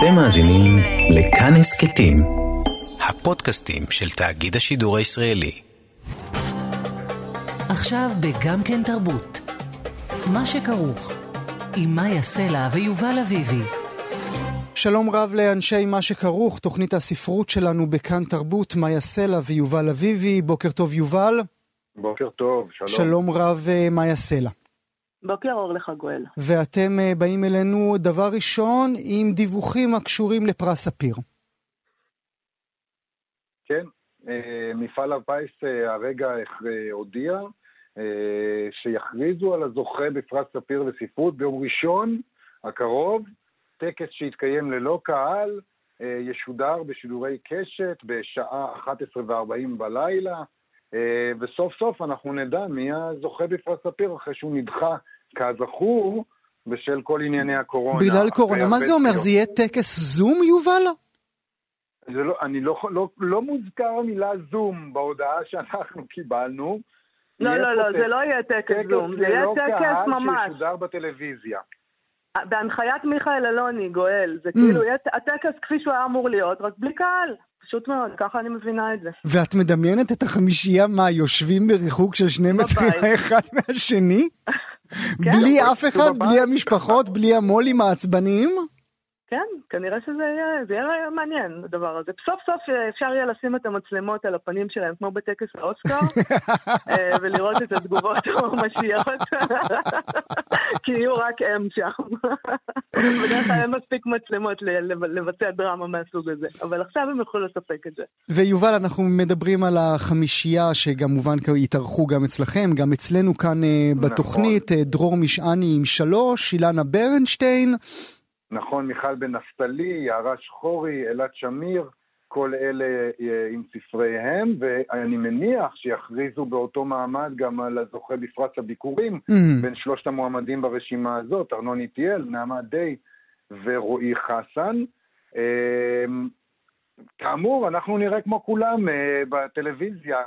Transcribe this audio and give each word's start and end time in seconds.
אתם 0.00 0.14
מאזינים 0.14 0.76
לכאן 1.10 1.52
הסכתים, 1.60 2.16
הפודקאסטים 3.08 3.82
של 3.90 4.10
תאגיד 4.10 4.56
השידור 4.56 4.96
הישראלי. 4.96 5.60
עכשיו 7.68 8.10
בגם 8.20 8.62
כן 8.62 8.82
תרבות. 8.82 9.40
מה 10.32 10.46
שכרוך, 10.46 11.12
עם 11.76 11.94
מאיה 11.94 12.22
סלע 12.22 12.68
ויובל 12.72 13.18
אביבי. 13.22 13.62
שלום 14.74 15.10
רב 15.10 15.34
לאנשי 15.34 15.84
מה 15.84 16.02
שכרוך, 16.02 16.58
תוכנית 16.58 16.94
הספרות 16.94 17.48
שלנו 17.48 17.90
בכאן 17.90 18.24
תרבות, 18.24 18.76
מאיה 18.76 19.00
סלע 19.00 19.40
ויובל 19.44 19.88
אביבי. 19.88 20.42
בוקר 20.42 20.70
טוב 20.70 20.94
יובל. 20.94 21.40
בוקר 21.96 22.28
טוב, 22.36 22.68
שלום. 22.72 22.88
שלום 22.88 23.30
רב 23.30 23.66
אה, 23.68 23.88
מאיה 23.90 24.16
סלע. 24.16 24.50
בוקר 25.22 25.52
אור 25.52 25.72
לך 25.72 25.90
גואל. 25.96 26.24
ואתם 26.36 26.98
אה, 27.00 27.12
באים 27.18 27.44
אלינו 27.44 27.94
דבר 27.98 28.28
ראשון 28.34 28.90
עם 29.04 29.32
דיווחים 29.32 29.94
הקשורים 29.94 30.46
לפרס 30.46 30.78
ספיר. 30.78 31.14
כן, 33.64 33.84
אה, 34.28 34.72
מפעל 34.74 35.12
הפיס 35.12 35.50
הרגע 35.86 36.28
הודיע 36.92 37.40
שיכריזו 38.82 39.54
על 39.54 39.62
הזוכה 39.62 40.10
בפרס 40.14 40.46
ספיר 40.56 40.82
לספרות 40.82 41.36
ביום 41.36 41.62
ראשון 41.62 42.20
הקרוב, 42.64 43.26
טקס 43.78 44.08
שיתקיים 44.10 44.72
ללא 44.72 45.00
קהל, 45.04 45.60
ישודר 46.00 46.82
בשידורי 46.82 47.38
קשת 47.44 47.96
בשעה 48.04 48.74
11:40 48.74 49.78
בלילה. 49.78 50.42
וסוף 51.40 51.72
סוף 51.78 52.02
אנחנו 52.02 52.32
נדע 52.32 52.66
מי 52.66 52.92
הזוכה 52.92 53.46
בפרס 53.46 53.78
ספיר 53.86 54.16
אחרי 54.16 54.34
שהוא 54.34 54.56
נדחה, 54.56 54.96
כזכור, 55.36 56.24
בשל 56.66 57.02
כל 57.02 57.20
ענייני 57.22 57.56
הקורונה. 57.56 57.98
בגלל 57.98 58.30
קורונה, 58.30 58.68
מה 58.70 58.76
זה 58.76 58.92
אומר? 58.92 59.10
זה 59.10 59.30
יהיה 59.30 59.46
טקס 59.46 59.98
זום, 59.98 60.42
יובל? 60.44 60.82
זה 62.06 62.24
לא, 62.24 62.36
אני 62.42 62.60
לא, 62.60 62.80
לא, 62.90 63.08
לא 63.18 63.42
מוזכר 63.42 63.88
המילה 63.98 64.30
זום 64.50 64.92
בהודעה 64.92 65.38
שאנחנו 65.44 66.06
קיבלנו. 66.06 66.80
לא, 67.40 67.56
לא, 67.56 67.76
לא, 67.76 68.00
זה 68.00 68.08
לא 68.08 68.16
יהיה 68.16 68.42
טקס 68.42 68.76
זום, 68.90 69.16
זה 69.16 69.22
יהיה 69.22 69.44
טקס 69.54 70.06
ממש. 70.06 70.36
טקס 70.36 70.52
שישודר 70.52 70.76
בטלוויזיה. 70.76 71.60
בהנחיית 72.48 73.04
מיכאל 73.04 73.46
אלוני, 73.46 73.88
גואל, 73.88 74.38
זה 74.44 74.52
כאילו 74.52 74.82
יהיה 74.84 74.96
הטקס 75.12 75.58
כפי 75.62 75.80
שהוא 75.80 75.92
היה 75.94 76.04
אמור 76.04 76.28
להיות, 76.28 76.60
רק 76.60 76.72
בלי 76.78 76.94
קהל. 76.94 77.36
פשוט 77.70 77.88
מאוד, 77.88 78.10
ככה 78.18 78.40
אני 78.40 78.48
מבינה 78.48 78.94
את 78.94 79.00
זה. 79.02 79.10
ואת 79.24 79.54
מדמיינת 79.54 80.12
את 80.12 80.22
החמישייה, 80.22 80.86
מה, 80.86 81.10
יושבים 81.10 81.66
בריחוק 81.66 82.14
של 82.14 82.28
שני 82.28 82.52
מטרים 82.52 82.90
האחד 83.02 83.40
מהשני? 83.68 84.28
כן, 85.22 85.30
בלי 85.32 85.62
אף 85.72 85.84
אחד, 85.84 86.18
בלי 86.18 86.40
המשפחות, 86.40 87.08
בלי 87.08 87.34
המו"לים 87.34 87.80
העצבניים? 87.80 88.50
כן, 89.30 89.46
כנראה 89.70 89.98
שזה 90.06 90.22
יהיה, 90.22 90.64
זה 90.68 90.74
יהיה 90.74 91.10
מעניין, 91.10 91.64
הדבר 91.64 91.96
הזה. 91.96 92.12
סוף 92.26 92.40
סוף 92.46 92.62
אפשר 92.88 93.06
יהיה 93.14 93.26
לשים 93.26 93.56
את 93.56 93.66
המצלמות 93.66 94.24
על 94.24 94.34
הפנים 94.34 94.66
שלהם, 94.70 94.94
כמו 94.98 95.10
בטקס 95.10 95.48
האוסקר, 95.54 96.00
ולראות 97.22 97.62
את 97.62 97.72
התגובות 97.72 98.26
הממשיות, 98.26 99.06
כי 100.82 100.92
יהיו 100.92 101.14
רק 101.14 101.34
הם 101.54 101.68
שם. 101.74 102.02
בדרך 103.24 103.46
כלל 103.46 103.56
אין 103.62 103.70
מספיק 103.70 104.06
מצלמות 104.06 104.62
לבצע 105.14 105.50
דרמה 105.50 105.86
מהסוג 105.86 106.28
הזה, 106.30 106.46
אבל 106.62 106.82
עכשיו 106.82 107.02
הם 107.10 107.18
יוכלו 107.18 107.46
לספק 107.46 107.86
את 107.86 107.92
זה. 107.96 108.02
ויובל, 108.28 108.74
אנחנו 108.74 109.02
מדברים 109.02 109.64
על 109.64 109.76
החמישייה, 109.78 110.74
שכמובן 110.74 111.36
התארחו 111.62 112.06
גם 112.06 112.24
אצלכם, 112.24 112.70
גם 112.74 112.92
אצלנו 112.92 113.36
כאן 113.36 113.60
בתוכנית, 114.00 114.72
דרור 114.72 115.16
משעני 115.16 115.74
עם 115.76 115.84
שלוש, 115.84 116.52
אילנה 116.52 116.84
ברנשטיין. 116.84 117.74
נכון, 118.50 118.86
מיכל 118.86 119.14
בן 119.14 119.36
נפתלי, 119.36 120.04
יערה 120.06 120.34
שחורי, 120.36 121.08
אלעד 121.08 121.30
שמיר, 121.34 121.90
כל 122.28 122.54
אלה 122.54 123.10
עם 123.50 123.62
ספריהם, 123.72 124.54
ואני 124.58 125.16
מניח 125.16 125.76
שיכריזו 125.76 126.44
באותו 126.44 126.84
מעמד 126.84 127.32
גם 127.36 127.60
על 127.60 127.78
הזוכה 127.78 128.16
בפרס 128.16 128.50
הביקורים, 128.58 129.14
mm-hmm. 129.14 129.62
בין 129.62 129.74
שלושת 129.74 130.06
המועמדים 130.06 130.62
ברשימה 130.62 131.16
הזאת, 131.16 131.52
ארנון 131.52 131.80
איטיאל, 131.80 132.24
נעמה 132.30 132.62
די 132.62 132.96
ורועי 133.64 134.14
חסן. 134.14 134.84
כאמור, 137.18 137.68
אנחנו 137.68 137.98
נראה 137.98 138.22
כמו 138.22 138.42
כולם 138.42 138.88
בטלוויזיה 139.28 140.18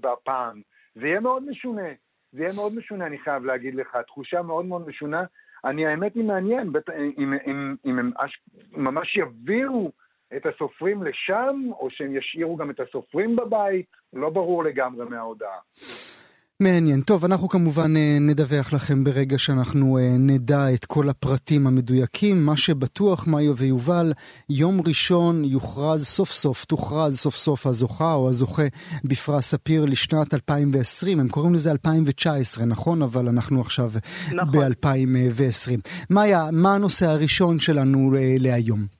בפעם. 0.00 0.60
זה 0.94 1.06
יהיה 1.06 1.20
מאוד 1.20 1.42
משונה, 1.50 1.88
זה 2.32 2.42
יהיה 2.42 2.54
מאוד 2.54 2.74
משונה, 2.74 3.06
אני 3.06 3.18
חייב 3.18 3.44
להגיד 3.44 3.74
לך, 3.74 3.96
תחושה 4.06 4.42
מאוד 4.42 4.64
מאוד 4.64 4.88
משונה. 4.88 5.24
אני, 5.64 5.86
האמת 5.86 6.14
היא 6.14 6.24
מעניין, 6.24 6.72
אם, 7.18 7.34
אם, 7.46 7.74
אם 7.86 7.98
הם 7.98 8.10
ממש 8.72 9.16
יביאו 9.16 9.90
את 10.36 10.46
הסופרים 10.46 11.02
לשם, 11.02 11.60
או 11.72 11.88
שהם 11.90 12.16
ישאירו 12.16 12.56
גם 12.56 12.70
את 12.70 12.80
הסופרים 12.80 13.36
בבית, 13.36 13.86
לא 14.12 14.30
ברור 14.30 14.64
לגמרי 14.64 15.04
מההודעה. 15.04 15.58
מעניין. 16.60 17.00
טוב, 17.00 17.24
אנחנו 17.24 17.48
כמובן 17.48 17.94
נדווח 18.20 18.72
לכם 18.72 19.04
ברגע 19.04 19.38
שאנחנו 19.38 19.98
נדע 20.18 20.74
את 20.74 20.84
כל 20.84 21.08
הפרטים 21.08 21.66
המדויקים. 21.66 22.46
מה 22.46 22.56
שבטוח, 22.56 23.26
מאיו 23.26 23.56
ויובל, 23.56 24.12
יום 24.48 24.80
ראשון 24.86 25.44
יוכרז 25.44 26.06
סוף 26.06 26.32
סוף, 26.32 26.64
תוכרז 26.64 27.18
סוף 27.18 27.36
סוף 27.36 27.66
הזוכה 27.66 28.14
או 28.14 28.28
הזוכה 28.28 28.62
בפרס 29.04 29.46
ספיר 29.46 29.84
לשנת 29.84 30.34
2020. 30.34 31.20
הם 31.20 31.28
קוראים 31.28 31.54
לזה 31.54 31.70
2019, 31.70 32.64
נכון? 32.64 33.02
אבל 33.02 33.28
אנחנו 33.28 33.60
עכשיו 33.60 33.92
נכון. 34.32 34.60
ב-2020. 34.60 35.90
מאיה, 36.10 36.48
מה 36.52 36.74
הנושא 36.74 37.06
הראשון 37.06 37.58
שלנו 37.58 38.14
להיום? 38.38 38.99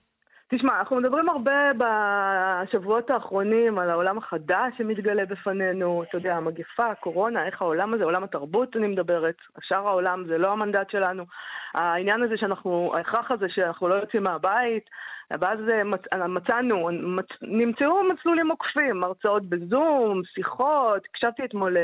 תשמע, 0.55 0.79
אנחנו 0.79 0.97
מדברים 0.97 1.29
הרבה 1.29 1.71
בשבועות 1.79 3.11
האחרונים 3.11 3.79
על 3.79 3.91
העולם 3.91 4.19
החדש 4.19 4.73
שמתגלה 4.79 5.27
בפנינו, 5.27 6.03
אתה 6.03 6.17
יודע, 6.17 6.37
המגפה, 6.37 6.87
הקורונה, 6.87 7.47
איך 7.47 7.63
העולם 7.63 7.95
הזה, 7.95 8.05
עולם 8.05 8.25
התרבות 8.25 8.77
אני 8.77 8.87
מדברת, 8.87 9.35
שאר 9.61 9.89
העולם 9.89 10.25
זה 10.27 10.39
לא 10.39 10.53
המנדט 10.53 10.91
שלנו. 10.91 11.25
העניין 11.75 12.23
הזה 12.23 12.37
שאנחנו, 12.37 12.93
ההכרח 12.97 13.31
הזה 13.31 13.47
שאנחנו 13.49 13.89
לא 13.89 13.95
יוצאים 13.95 14.23
מהבית, 14.23 14.91
ואז 15.41 15.59
מצ... 15.85 16.01
מצאנו, 16.29 16.89
מצ... 16.93 17.29
נמצאו 17.43 18.03
מסלולים 18.15 18.51
עוקפים, 18.51 19.05
הרצאות 19.05 19.43
בזום, 19.49 20.23
שיחות, 20.35 21.03
הקשבתי 21.11 21.45
אתמול 21.45 21.77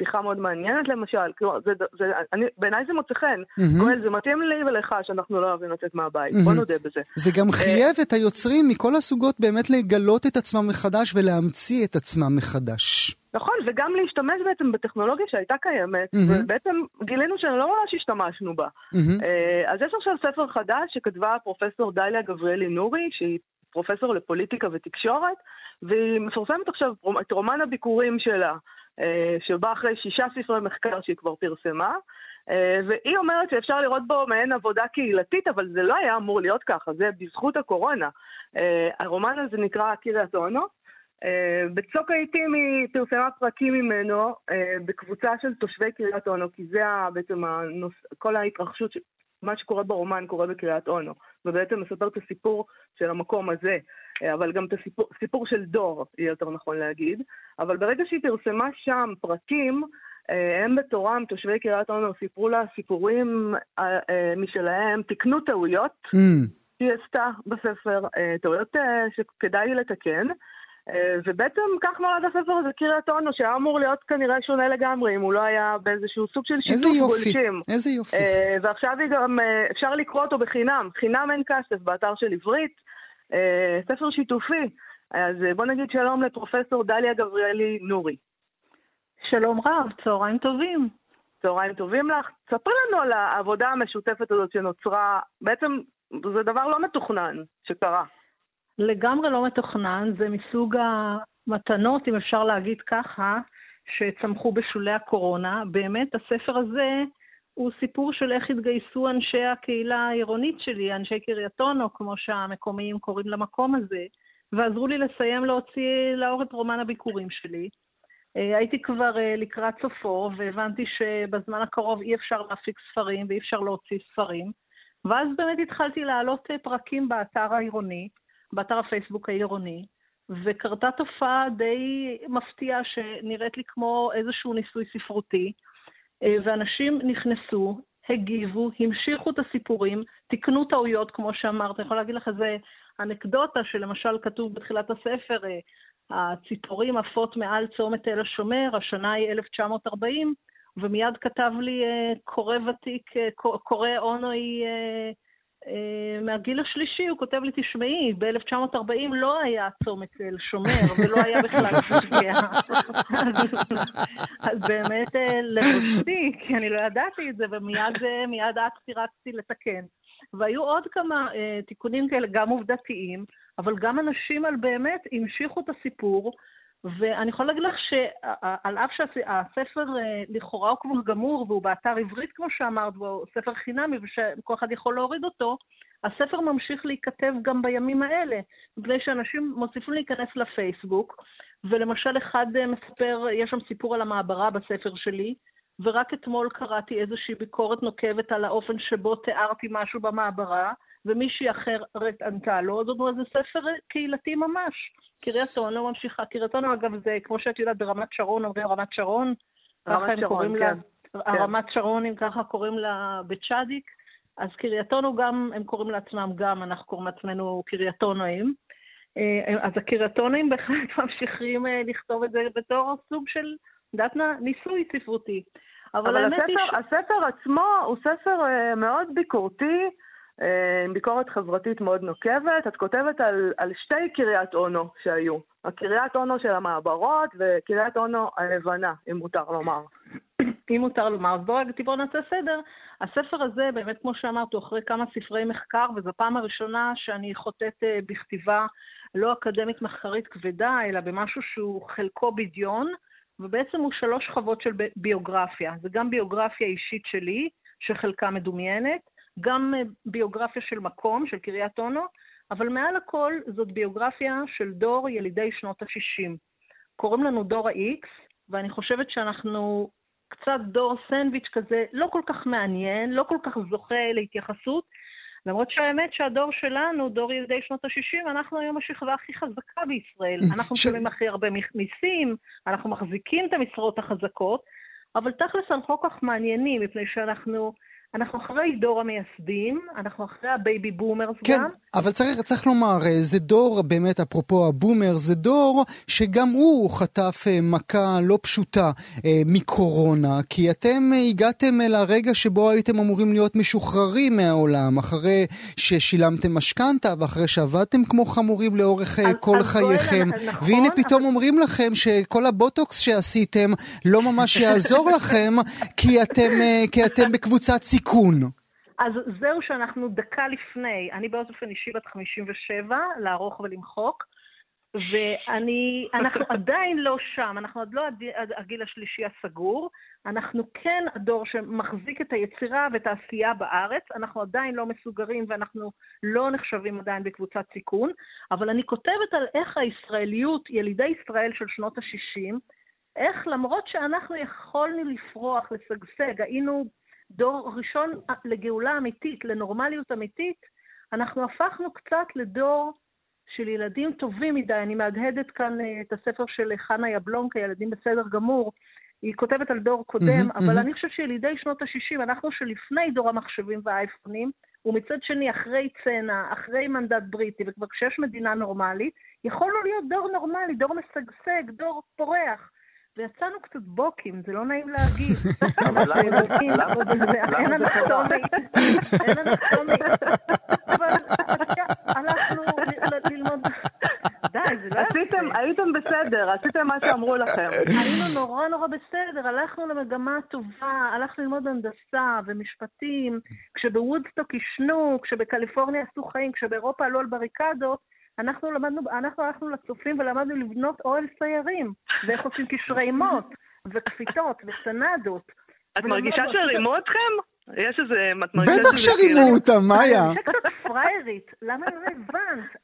לשיחה 0.00 0.22
מאוד 0.22 0.38
מעניינת 0.38 0.88
למשל, 0.88 1.32
כלומר, 1.38 1.60
זה, 1.64 1.72
זה, 1.98 2.04
אני, 2.32 2.44
בעיניי 2.58 2.84
זה 2.86 2.92
מוצא 2.92 3.14
חן, 3.14 3.40
mm-hmm. 3.40 3.78
גואל, 3.78 4.00
זה 4.02 4.10
מתאים 4.10 4.42
לי 4.42 4.64
ולך 4.64 4.94
שאנחנו 5.02 5.40
לא 5.40 5.46
אוהבים 5.46 5.70
לצאת 5.70 5.94
מהבית, 5.94 6.34
mm-hmm. 6.34 6.44
בוא 6.44 6.52
נודה 6.52 6.74
בזה. 6.84 7.00
זה 7.16 7.30
גם 7.38 7.52
חייב 7.52 7.96
את 8.02 8.12
היוצרים 8.12 8.68
מכל 8.68 8.94
הסוגות 8.94 9.34
באמת 9.38 9.70
לגלות 9.70 10.26
את 10.26 10.36
עצמם 10.36 10.68
מחדש 10.68 11.14
ולהמציא 11.16 11.86
את 11.86 11.96
עצמם 11.96 12.36
מחדש. 12.36 13.14
נכון, 13.34 13.54
וגם 13.66 13.92
להשתמש 14.02 14.40
בעצם 14.44 14.72
בטכנולוגיה 14.72 15.26
שהייתה 15.28 15.54
קיימת, 15.62 16.08
mm-hmm. 16.14 16.42
ובעצם 16.42 16.76
גילינו 17.04 17.34
שלא 17.38 17.66
ממש 17.68 17.94
השתמשנו 17.94 18.56
בה. 18.56 18.66
Mm-hmm. 18.66 19.24
אז 19.66 19.78
יש 19.86 19.92
עכשיו 19.96 20.14
ספר 20.22 20.46
חדש 20.48 20.90
שכתבה 20.94 21.36
פרופסור 21.44 21.92
דליה 21.92 22.22
גבריאלי 22.22 22.68
נורי, 22.68 23.08
שהיא 23.12 23.38
פרופסור 23.72 24.14
לפוליטיקה 24.14 24.68
ותקשורת, 24.72 25.36
והיא 25.82 26.20
מפרסמת 26.20 26.68
עכשיו 26.68 26.92
את 27.20 27.32
רומן 27.32 27.60
הביקורים 27.60 28.18
שלה, 28.18 28.54
שבא 29.40 29.72
אחרי 29.72 29.96
שישה 29.96 30.26
ספרי 30.34 30.60
מחקר 30.60 31.00
שהיא 31.00 31.16
כבר 31.16 31.34
פרסמה. 31.34 31.94
והיא 32.86 33.16
אומרת 33.16 33.50
שאפשר 33.50 33.80
לראות 33.80 34.02
בו 34.06 34.26
מעין 34.26 34.52
עבודה 34.52 34.88
קהילתית, 34.92 35.48
אבל 35.48 35.68
זה 35.68 35.82
לא 35.82 35.94
היה 35.96 36.16
אמור 36.16 36.40
להיות 36.40 36.62
ככה, 36.62 36.92
זה 36.92 37.10
בזכות 37.18 37.56
הקורונה. 37.56 38.08
הרומן 38.98 39.38
הזה 39.38 39.56
נקרא 39.56 39.94
קריית 39.94 40.34
אונו, 40.34 40.66
בצוק 41.74 42.10
העיתים 42.10 42.54
היא 42.54 42.88
פרסמה 42.92 43.30
פרקים 43.30 43.74
ממנו 43.74 44.34
בקבוצה 44.84 45.32
של 45.42 45.54
תושבי 45.54 45.92
קריית 45.92 46.28
אונו, 46.28 46.52
כי 46.52 46.64
זה 46.66 46.80
בעצם 47.12 47.44
הנוס... 47.44 47.94
כל 48.18 48.36
ההתרחשות. 48.36 48.92
מה 49.42 49.56
שקורה 49.56 49.82
ברומן 49.82 50.24
קורה 50.26 50.46
בקריית 50.46 50.88
אונו, 50.88 51.14
ובעצם 51.44 51.80
מספר 51.80 52.08
את 52.08 52.16
הסיפור 52.16 52.66
של 52.98 53.10
המקום 53.10 53.50
הזה, 53.50 53.78
uh, 54.22 54.34
אבל 54.34 54.52
גם 54.52 54.64
את 54.64 54.72
הסיפור 54.72 55.06
סיפור 55.18 55.46
של 55.46 55.64
דור, 55.64 56.06
יהיה 56.18 56.28
יותר 56.28 56.50
נכון 56.50 56.76
להגיד. 56.78 57.22
אבל 57.58 57.76
ברגע 57.76 58.04
שהיא 58.06 58.20
פרסמה 58.22 58.68
שם 58.74 59.12
פרקים, 59.20 59.82
uh, 59.82 60.32
הם 60.64 60.76
בתורם, 60.76 61.24
תושבי 61.28 61.58
קריית 61.58 61.90
אונו, 61.90 62.12
סיפרו 62.18 62.48
לה 62.48 62.64
סיפורים 62.74 63.54
uh, 63.80 63.82
משלהם, 64.36 65.02
תיקנו 65.02 65.40
טעויות 65.40 66.06
mm. 66.06 66.18
שהיא 66.78 66.92
עשתה 67.04 67.30
בספר, 67.46 68.00
טעויות 68.42 68.76
שכדאי 69.16 69.74
לתקן. 69.74 70.26
ובעצם 71.24 71.62
כך 71.80 72.00
נולד 72.00 72.24
הספר 72.24 72.52
הזה, 72.52 72.68
קריית 72.76 73.08
אונו, 73.08 73.30
שהיה 73.32 73.56
אמור 73.56 73.78
להיות 73.78 74.02
כנראה 74.02 74.36
שונה 74.42 74.68
לגמרי, 74.68 75.16
אם 75.16 75.20
הוא 75.20 75.32
לא 75.32 75.40
היה 75.40 75.76
באיזשהו 75.82 76.26
סוג 76.26 76.44
של 76.46 76.60
שיתוף 76.60 76.96
גולשים. 76.98 77.62
איזה 77.68 77.90
יופי. 77.90 78.16
ועכשיו 78.62 78.96
גם, 79.10 79.38
אפשר 79.70 79.94
לקרוא 79.94 80.22
אותו 80.22 80.38
בחינם, 80.38 80.88
חינם 80.96 81.28
אין 81.32 81.42
כסף, 81.46 81.82
באתר 81.82 82.14
של 82.16 82.32
עברית, 82.32 82.72
ספר 83.88 84.10
שיתופי. 84.10 84.68
אז 85.10 85.36
בוא 85.56 85.66
נגיד 85.66 85.90
שלום 85.90 86.22
לפרופסור 86.22 86.84
דליה 86.84 87.14
גבריאלי 87.14 87.78
נורי. 87.82 88.16
שלום 89.30 89.60
רב, 89.64 89.92
צהריים 90.04 90.38
טובים. 90.38 90.88
צהריים 91.42 91.74
טובים 91.74 92.10
לך. 92.10 92.30
ספרי 92.46 92.72
לנו 92.88 93.02
על 93.02 93.12
העבודה 93.12 93.68
המשותפת 93.68 94.30
הזאת 94.30 94.52
שנוצרה, 94.52 95.20
בעצם 95.40 95.78
זה 96.10 96.42
דבר 96.42 96.68
לא 96.68 96.82
מתוכנן 96.82 97.36
שקרה. 97.64 98.04
לגמרי 98.78 99.30
לא 99.30 99.46
מתוכנן, 99.46 100.12
זה 100.18 100.28
מסוג 100.28 100.76
המתנות, 100.76 102.08
אם 102.08 102.16
אפשר 102.16 102.44
להגיד 102.44 102.80
ככה, 102.80 103.38
שצמחו 103.96 104.52
בשולי 104.52 104.92
הקורונה. 104.92 105.62
באמת, 105.70 106.08
הספר 106.14 106.58
הזה 106.58 107.02
הוא 107.54 107.70
סיפור 107.80 108.12
של 108.12 108.32
איך 108.32 108.50
התגייסו 108.50 109.08
אנשי 109.08 109.44
הקהילה 109.44 109.98
העירונית 109.98 110.60
שלי, 110.60 110.94
אנשי 110.94 111.20
קריית 111.20 111.60
אונו, 111.60 111.92
כמו 111.94 112.16
שהמקומיים 112.16 112.98
קוראים 112.98 113.28
למקום 113.28 113.74
הזה, 113.74 114.06
ועזרו 114.52 114.86
לי 114.86 114.98
לסיים 114.98 115.44
להוציא 115.44 116.14
לאור 116.16 116.42
את 116.42 116.52
רומן 116.52 116.80
הביקורים 116.80 117.30
שלי. 117.30 117.68
אה, 118.36 118.56
הייתי 118.56 118.82
כבר 118.82 119.18
אה, 119.18 119.36
לקראת 119.36 119.74
סופו, 119.82 120.30
והבנתי 120.36 120.84
שבזמן 120.86 121.62
הקרוב 121.62 122.00
אי 122.00 122.14
אפשר 122.14 122.42
להפיק 122.42 122.78
ספרים 122.90 123.26
ואי 123.28 123.38
אפשר 123.38 123.60
להוציא 123.60 123.98
ספרים. 124.12 124.52
ואז 125.04 125.28
באמת 125.36 125.58
התחלתי 125.62 126.04
להעלות 126.04 126.46
אה, 126.50 126.58
פרקים 126.58 127.08
באתר 127.08 127.54
העירוני, 127.54 128.08
באתר 128.52 128.78
הפייסבוק 128.78 129.28
העירוני, 129.28 129.84
וקרתה 130.44 130.90
תופעה 130.96 131.46
די 131.56 132.18
מפתיעה 132.28 132.80
שנראית 132.84 133.56
לי 133.56 133.62
כמו 133.66 134.10
איזשהו 134.14 134.52
ניסוי 134.52 134.84
ספרותי, 134.92 135.52
ואנשים 136.44 136.98
נכנסו, 137.04 137.80
הגיבו, 138.08 138.70
המשיכו 138.80 139.30
את 139.30 139.38
הסיפורים, 139.38 140.02
תיקנו 140.28 140.64
טעויות, 140.64 141.10
כמו 141.10 141.34
שאמרת. 141.34 141.78
אני 141.78 141.86
יכולה 141.86 142.00
להגיד 142.00 142.14
לך 142.14 142.28
איזה 142.28 142.56
אנקדוטה 143.00 143.60
שלמשל 143.64 144.18
כתוב 144.22 144.54
בתחילת 144.54 144.90
הספר, 144.90 145.38
הציפורים 146.10 146.96
עפות 146.96 147.36
מעל 147.36 147.66
צומת 147.76 148.02
תל 148.02 148.20
השומר, 148.20 148.70
השנה 148.76 149.12
היא 149.12 149.30
1940, 149.30 150.34
ומיד 150.76 151.16
כתב 151.20 151.52
לי 151.60 151.84
אה, 151.84 152.12
קורא 152.24 152.56
ותיק, 152.56 153.16
אה, 153.16 153.28
קורא 153.62 153.88
אונוי 153.98 154.62
אה, 154.64 155.10
מהגיל 156.22 156.60
השלישי, 156.60 157.06
הוא 157.06 157.18
כותב 157.18 157.40
לי, 157.42 157.52
תשמעי, 157.54 158.12
ב-1940 158.18 159.14
לא 159.14 159.40
היה 159.40 159.68
צומת 159.84 160.08
תל 160.18 160.36
שומר, 160.38 160.70
ולא 160.98 161.22
היה 161.24 161.42
בכלל 161.42 161.72
שפיע. 161.88 162.32
אז 164.40 164.58
באמת 164.68 165.08
לבושתי, 165.42 166.32
כי 166.46 166.56
אני 166.56 166.68
לא 166.68 166.80
ידעתי 166.80 167.30
את 167.30 167.36
זה, 167.36 167.44
ומיד 167.50 168.58
אצתי 168.58 168.92
רצתי 168.92 169.32
לתקן. 169.32 169.84
והיו 170.32 170.62
עוד 170.62 170.86
כמה 170.92 171.28
אה, 171.34 171.60
תיקונים 171.66 172.08
כאלה, 172.08 172.26
גם 172.30 172.48
עובדתיים, 172.48 173.24
אבל 173.58 173.74
גם 173.76 173.98
אנשים 173.98 174.44
על 174.44 174.56
באמת 174.56 175.00
המשיכו 175.12 175.60
את 175.60 175.68
הסיפור, 175.68 176.32
ואני 176.84 177.30
יכולה 177.30 177.46
להגיד 177.46 177.62
לך 177.62 177.74
שעל 177.78 178.78
אף 178.78 178.90
שהספר 178.92 179.84
אה, 179.98 180.22
לכאורה 180.28 180.70
הוא 180.70 180.78
כבר 180.80 181.02
גמור 181.04 181.46
והוא 181.48 181.62
באתר 181.62 181.96
עברית, 181.96 182.32
כמו 182.32 182.46
שאמרת, 182.50 182.96
והוא 182.96 183.26
ספר 183.34 183.54
חינמי 183.54 183.96
ושכל 184.02 184.54
אחד 184.54 184.72
יכול 184.72 184.94
להוריד 184.94 185.24
אותו, 185.24 185.58
הספר 186.04 186.40
ממשיך 186.40 186.86
להיכתב 186.86 187.32
גם 187.42 187.62
בימים 187.62 188.02
האלה, 188.02 188.40
מפני 188.76 189.00
שאנשים 189.00 189.54
מוסיפים 189.56 189.94
להיכנס 189.94 190.28
לפייסבוק, 190.36 191.24
ולמשל 191.64 192.18
אחד 192.18 192.46
אה, 192.56 192.66
מספר, 192.66 193.26
יש 193.32 193.50
שם 193.50 193.58
סיפור 193.68 193.94
על 193.94 194.00
המעברה 194.00 194.50
בספר 194.50 194.94
שלי, 194.94 195.34
ורק 195.80 196.14
אתמול 196.14 196.48
קראתי 196.48 197.00
איזושהי 197.00 197.34
ביקורת 197.34 197.82
נוקבת 197.82 198.32
על 198.32 198.44
האופן 198.44 198.78
שבו 198.78 199.16
תיארתי 199.16 199.66
משהו 199.70 200.00
במעברה, 200.00 200.72
ומישהי 201.06 201.50
אחרת 201.50 202.22
ענתה 202.22 202.60
לו, 202.60 202.84
זאת 202.84 203.00
אומרת, 203.00 203.16
זה 203.16 203.22
ספר 203.28 203.60
קהילתי 203.88 204.34
ממש. 204.34 204.92
קריית 205.20 205.58
אונו 205.58 205.88
ממשיכה, 205.88 206.24
קריית 206.24 206.54
אונו, 206.54 206.74
אגב, 206.74 207.04
זה 207.04 207.18
כמו 207.24 207.38
שאת 207.38 207.58
יודעת, 207.58 207.78
ברמת 207.78 208.08
שרון, 208.12 208.44
אומרים 208.44 208.66
רמת 208.66 208.88
שרון, 208.92 209.34
ככה 209.88 210.12
הם 210.12 210.28
קוראים 210.28 210.52
כן. 210.52 210.58
לה, 210.58 211.62
כן. 211.62 211.72
שרון, 211.72 212.06
אם 212.06 212.14
ככה 212.14 212.44
קוראים 212.44 212.78
לה 212.78 213.20
בצ'אדיק, 213.26 213.90
אז 214.36 214.48
קריית 214.56 214.92
אונו 214.92 215.16
גם, 215.16 215.50
הם 215.54 215.64
קוראים 215.64 215.90
לעצמם 215.90 216.30
גם, 216.34 216.62
אנחנו 216.62 216.86
קוראים 216.86 217.06
לעצמנו 217.06 217.62
קריית 217.66 218.02
אונואים. 218.02 218.54
אה, 219.18 219.66
אז 219.66 219.72
הקריאטונים 219.76 220.48
בהחלט 220.50 220.98
ממשיכים 220.98 221.66
אה, 221.66 221.82
לכתוב 221.86 222.24
את 222.24 222.30
זה 222.30 222.40
בתור 222.54 222.96
סוג 223.08 223.24
של, 223.28 223.56
יודעת 223.92 224.16
מה, 224.16 224.32
ניסוי 224.40 224.84
ספרותי. 224.92 225.42
אבל, 225.94 226.16
אבל 226.16 226.24
הספר, 226.24 226.66
ש... 226.70 226.74
הספר 226.74 227.24
עצמו 227.26 227.66
הוא 227.86 227.96
ספר 227.96 228.40
uh, 228.40 228.74
מאוד 228.74 229.08
ביקורתי, 229.14 229.88
עם 230.84 230.92
ביקורת 230.94 231.28
חברתית 231.28 231.80
מאוד 231.80 232.02
נוקבת. 232.02 232.66
את 232.68 232.76
כותבת 232.76 233.20
על, 233.20 233.52
על 233.56 233.72
שתי 233.74 234.08
קריית 234.14 234.54
אונו 234.54 234.88
שהיו. 235.02 235.38
הקריית 235.64 236.16
אונו 236.16 236.38
של 236.38 236.50
המעברות 236.50 237.30
וקריית 237.38 237.96
אונו 237.96 238.30
הלבנה, 238.36 238.94
אם 239.10 239.16
מותר 239.16 239.44
לומר. 239.50 239.82
אם 240.70 240.80
מותר 240.80 241.08
לומר, 241.08 241.34
אז 241.34 241.40
בואו 241.40 241.64
בוא 241.84 241.96
נעשה 241.96 242.18
סדר. 242.30 242.60
הספר 243.00 243.42
הזה, 243.42 243.70
באמת, 243.74 243.96
כמו 244.02 244.14
שאמרת, 244.14 244.52
הוא 244.52 244.62
אחרי 244.62 244.80
כמה 244.86 245.04
ספרי 245.14 245.44
מחקר, 245.44 245.86
וזו 245.96 246.10
פעם 246.16 246.36
הראשונה 246.36 246.92
שאני 246.96 247.34
חוטאת 247.34 247.82
uh, 247.82 248.04
בכתיבה 248.06 248.66
לא 249.14 249.32
אקדמית 249.32 249.82
מחקרית 249.82 250.26
כבדה, 250.26 250.78
אלא 250.84 251.00
במשהו 251.00 251.42
שהוא 251.42 251.88
חלקו 251.88 252.32
בדיון. 252.32 252.92
ובעצם 253.40 253.80
הוא 253.80 253.92
שלוש 253.92 254.26
שכבות 254.26 254.60
של 254.60 254.70
ביוגרפיה. 254.96 255.72
זה 255.82 255.88
גם 255.92 256.10
ביוגרפיה 256.10 256.66
אישית 256.66 257.02
שלי, 257.06 257.48
שחלקה 257.80 258.30
מדומיינת, 258.30 259.00
גם 259.40 259.74
אה, 259.76 259.82
ביוגרפיה 260.06 260.62
של 260.62 260.78
מקום, 260.78 261.26
של 261.26 261.38
קריית 261.38 261.78
אונו, 261.78 262.00
אבל 262.50 262.68
מעל 262.68 262.96
הכל 262.96 263.32
זאת 263.46 263.72
ביוגרפיה 263.72 264.42
של 264.56 264.72
דור 264.72 265.08
ילידי 265.08 265.50
שנות 265.52 265.82
ה-60. 265.82 266.36
קוראים 266.96 267.24
לנו 267.24 267.42
דור 267.44 267.68
ה-X, 267.68 268.08
ואני 268.48 268.70
חושבת 268.70 269.10
שאנחנו 269.10 269.90
קצת 270.28 270.60
דור 270.66 270.96
סנדוויץ' 271.08 271.48
כזה 271.52 271.84
לא 271.92 272.06
כל 272.12 272.22
כך 272.26 272.46
מעניין, 272.46 273.10
לא 273.12 273.24
כל 273.28 273.38
כך 273.42 273.58
זוכה 273.70 274.12
להתייחסות, 274.14 274.84
למרות 275.46 275.70
שהאמת 275.70 276.12
שהדור 276.12 276.52
שלנו, 276.52 277.08
דור 277.08 277.32
ילידי 277.32 277.60
שנות 277.62 277.84
ה-60, 277.84 278.30
אנחנו 278.30 278.58
היום 278.58 278.76
השכבה 278.76 279.14
הכי 279.14 279.34
חזקה 279.34 279.80
בישראל. 279.88 280.40
אנחנו 280.56 280.74
משלמים 280.74 281.02
ש... 281.02 281.06
הכי 281.06 281.28
הרבה 281.28 281.48
מיסים, 281.50 282.36
אנחנו 282.66 282.90
מחזיקים 282.90 283.44
את 283.44 283.52
המשרות 283.52 283.98
החזקות, 283.98 284.62
אבל 285.16 285.32
תכלס 285.32 285.64
אנחנו 285.70 286.00
כל 286.00 286.08
כך 286.08 286.22
מעניינים, 286.22 286.82
מפני 286.82 287.06
שאנחנו 287.06 287.72
אנחנו 288.14 288.38
אחרי 288.38 288.76
דור 288.80 289.00
המייסדים, 289.00 289.80
אנחנו 289.96 290.24
אחרי 290.24 290.50
הבייבי 290.50 290.90
בומרס 290.90 291.36
כן, 291.44 291.54
גם. 291.54 291.68
כן, 291.70 291.76
אבל 291.94 292.10
צריך, 292.10 292.40
צריך 292.40 292.66
לומר, 292.66 292.98
אה, 293.06 293.22
זה 293.22 293.38
דור, 293.38 293.82
באמת, 293.82 294.20
אפרופו 294.20 294.66
הבומר, 294.66 295.16
זה 295.16 295.34
דור 295.34 295.84
שגם 296.06 296.48
הוא 296.48 296.90
חטף 296.90 297.44
אה, 297.46 297.58
מכה 297.62 298.18
לא 298.22 298.38
פשוטה 298.42 298.90
אה, 299.24 299.42
מקורונה, 299.46 300.40
כי 300.50 300.70
אתם 300.70 301.10
הגעתם 301.28 301.80
אל 301.80 301.94
הרגע 301.94 302.34
שבו 302.34 302.70
הייתם 302.70 302.98
אמורים 302.98 303.32
להיות 303.32 303.56
משוחררים 303.56 304.36
מהעולם, 304.36 304.98
אחרי 304.98 305.46
ששילמתם 305.76 306.54
משכנתה 306.54 307.14
ואחרי 307.18 307.48
שעבדתם 307.48 308.04
כמו 308.04 308.24
חמורים 308.24 308.76
לאורך 308.76 309.18
אז, 309.18 309.34
כל 309.40 309.58
אז 309.58 309.66
חייכם. 309.66 310.28
נכון, 310.46 310.68
והנה 310.68 310.88
פתאום 310.90 311.20
אבל... 311.20 311.28
אומרים 311.28 311.58
לכם 311.58 311.94
שכל 311.94 312.46
הבוטוקס 312.46 312.98
שעשיתם 312.98 313.70
לא 314.04 314.22
ממש 314.22 314.56
יעזור 314.56 315.10
לכם, 315.10 315.54
כי 315.96 316.22
אתם, 316.22 316.52
כי 316.92 317.04
אתם 317.04 317.32
בקבוצת 317.32 317.82
סיכון. 317.82 317.97
אז 318.98 319.12
זהו 319.40 319.62
שאנחנו 319.62 320.08
דקה 320.08 320.48
לפני, 320.48 321.10
אני 321.12 321.28
באופן 321.28 321.68
אישי 321.68 321.92
בת 321.92 322.06
57, 322.06 322.98
לערוך 323.20 323.60
ולמחוק, 323.60 324.24
ואני, 324.94 326.08
אנחנו 326.14 326.44
עדיין 326.54 326.98
לא 326.98 327.16
שם, 327.34 327.54
אנחנו 327.58 327.80
עוד 327.80 327.94
לא 327.94 328.02
הגיל 328.56 328.82
השלישי 328.82 329.22
הסגור, 329.24 329.90
אנחנו 330.26 330.62
כן 330.74 331.04
הדור 331.14 331.46
שמחזיק 331.46 332.20
את 332.20 332.32
היצירה 332.32 332.88
ואת 332.92 333.06
העשייה 333.06 333.54
בארץ, 333.54 334.02
אנחנו 334.16 334.40
עדיין 334.40 334.74
לא 334.74 334.86
מסוגרים 334.86 335.44
ואנחנו 335.48 335.90
לא 336.22 336.50
נחשבים 336.50 337.00
עדיין 337.00 337.22
בקבוצת 337.22 337.64
סיכון, 337.72 338.10
אבל 338.50 338.70
אני 338.70 338.82
כותבת 338.86 339.32
על 339.32 339.46
איך 339.54 339.76
הישראליות, 339.76 340.70
ילידי 340.70 341.14
ישראל 341.22 341.50
של 341.54 341.64
שנות 341.68 341.98
ה-60, 341.98 342.54
איך 343.16 343.46
למרות 343.46 343.88
שאנחנו 343.88 344.36
יכולנו 344.36 345.04
לפרוח, 345.04 345.72
לשגשג, 345.72 346.42
היינו 346.42 346.84
דור 347.30 347.72
ראשון 347.76 348.20
לגאולה 348.44 348.98
אמיתית, 348.98 349.44
לנורמליות 349.44 350.12
אמיתית, 350.12 350.66
אנחנו 351.12 351.44
הפכנו 351.44 351.92
קצת 351.92 352.26
לדור 352.36 352.92
של 353.56 353.68
ילדים 353.68 354.12
טובים 354.12 354.54
מדי. 354.54 354.74
אני 354.74 354.94
מהדהדת 354.94 355.50
כאן 355.50 355.80
אה, 355.80 356.00
את 356.00 356.12
הספר 356.12 356.44
של 356.48 356.72
חנה 356.76 357.10
יבלונקה, 357.10 357.60
ילדים 357.60 357.90
בסדר 357.90 358.22
גמור. 358.30 358.72
היא 359.22 359.34
כותבת 359.36 359.70
על 359.70 359.78
דור 359.78 360.06
קודם, 360.06 360.50
mm-hmm, 360.50 360.58
אבל 360.58 360.78
mm-hmm. 360.78 360.80
אני 360.80 360.94
חושבת 360.94 361.10
שילידי 361.10 361.54
שנות 361.56 361.82
ה-60, 361.82 362.22
אנחנו 362.22 362.52
שלפני 362.52 363.10
דור 363.10 363.28
המחשבים 363.28 363.80
והאייפונים, 363.84 364.50
ומצד 364.84 365.22
שני, 365.22 365.50
אחרי 365.50 365.88
צנע, 366.04 366.52
אחרי 366.52 366.88
מנדט 366.88 367.22
בריטי, 367.30 367.64
וכבר 367.66 367.86
כשיש 367.86 368.18
מדינה 368.18 368.54
נורמלית, 368.54 369.14
יכולנו 369.44 369.82
להיות 369.84 370.04
דור 370.08 370.30
נורמלי, 370.32 370.74
דור 370.74 370.94
משגשג, 370.94 371.70
דור 371.70 372.02
פורח. 372.16 372.70
ויצאנו 373.18 373.60
קצת 373.62 373.80
בוקים, 373.82 374.42
זה 374.46 374.52
לא 374.52 374.64
נעים 374.64 374.88
להגיד. 374.88 375.36
אבל 375.88 376.02
למה? 376.02 376.20
אין 376.20 377.72
אנטומי, 377.72 378.40
אין 379.26 379.38
אנטומי. 379.38 379.94
אבל 380.88 381.08
הלכנו 382.06 382.62
ללמוד... 383.30 383.60
די, 384.52 384.76
זה 384.82 384.88
לא 384.94 385.00
עשיתם, 385.00 385.46
הייתם 385.54 385.92
בסדר, 385.92 386.50
עשיתם 386.50 386.86
מה 386.86 386.94
שאמרו 387.04 387.36
לכם. 387.36 387.66
היינו 387.86 388.24
נורא 388.34 388.68
נורא 388.68 388.86
בסדר. 388.86 389.08
בסדר, 389.28 389.48
הלכנו 389.48 389.86
למגמה 389.86 390.38
טובה, 390.50 391.10
הלכנו 391.12 391.44
ללמוד 391.44 391.66
הנדסה 391.66 392.40
ומשפטים, 392.46 393.40
כשבוודסטוק 393.74 394.54
עישנו, 394.54 395.18
כשבקליפורניה 395.22 396.02
עשו 396.10 396.24
חיים, 396.24 396.52
כשבאירופה 396.52 397.04
עלו 397.06 397.20
על 397.20 397.26
בריקדות, 397.26 397.98
אנחנו 398.38 398.70
למדנו, 398.70 399.00
אנחנו 399.18 399.44
הלכנו 399.44 399.68
לצופים 399.68 400.18
ולמדנו 400.18 400.56
לבנות 400.56 401.00
אוהל 401.04 401.24
סיירים, 401.38 401.92
ואיך 402.26 402.44
עושים 402.44 402.66
קשרי 402.66 403.10
מוט, 403.10 403.44
וקפיטות, 403.86 404.62
וסנדות. 404.66 405.52
את 405.98 406.04
מרגישה 406.04 406.42
שהרימו 406.52 406.98
אתכם? 406.98 407.32
יש 407.76 408.00
איזה... 408.00 408.32
בטח 408.54 408.96
שרימו 408.96 409.54
אותם, 409.54 409.80
מאיה. 409.88 410.30
אני 410.30 410.42
קצת 410.42 410.72
פריירית, 410.82 411.50
למה 411.62 411.86
לא 411.86 412.00
הבנת? 412.10 412.76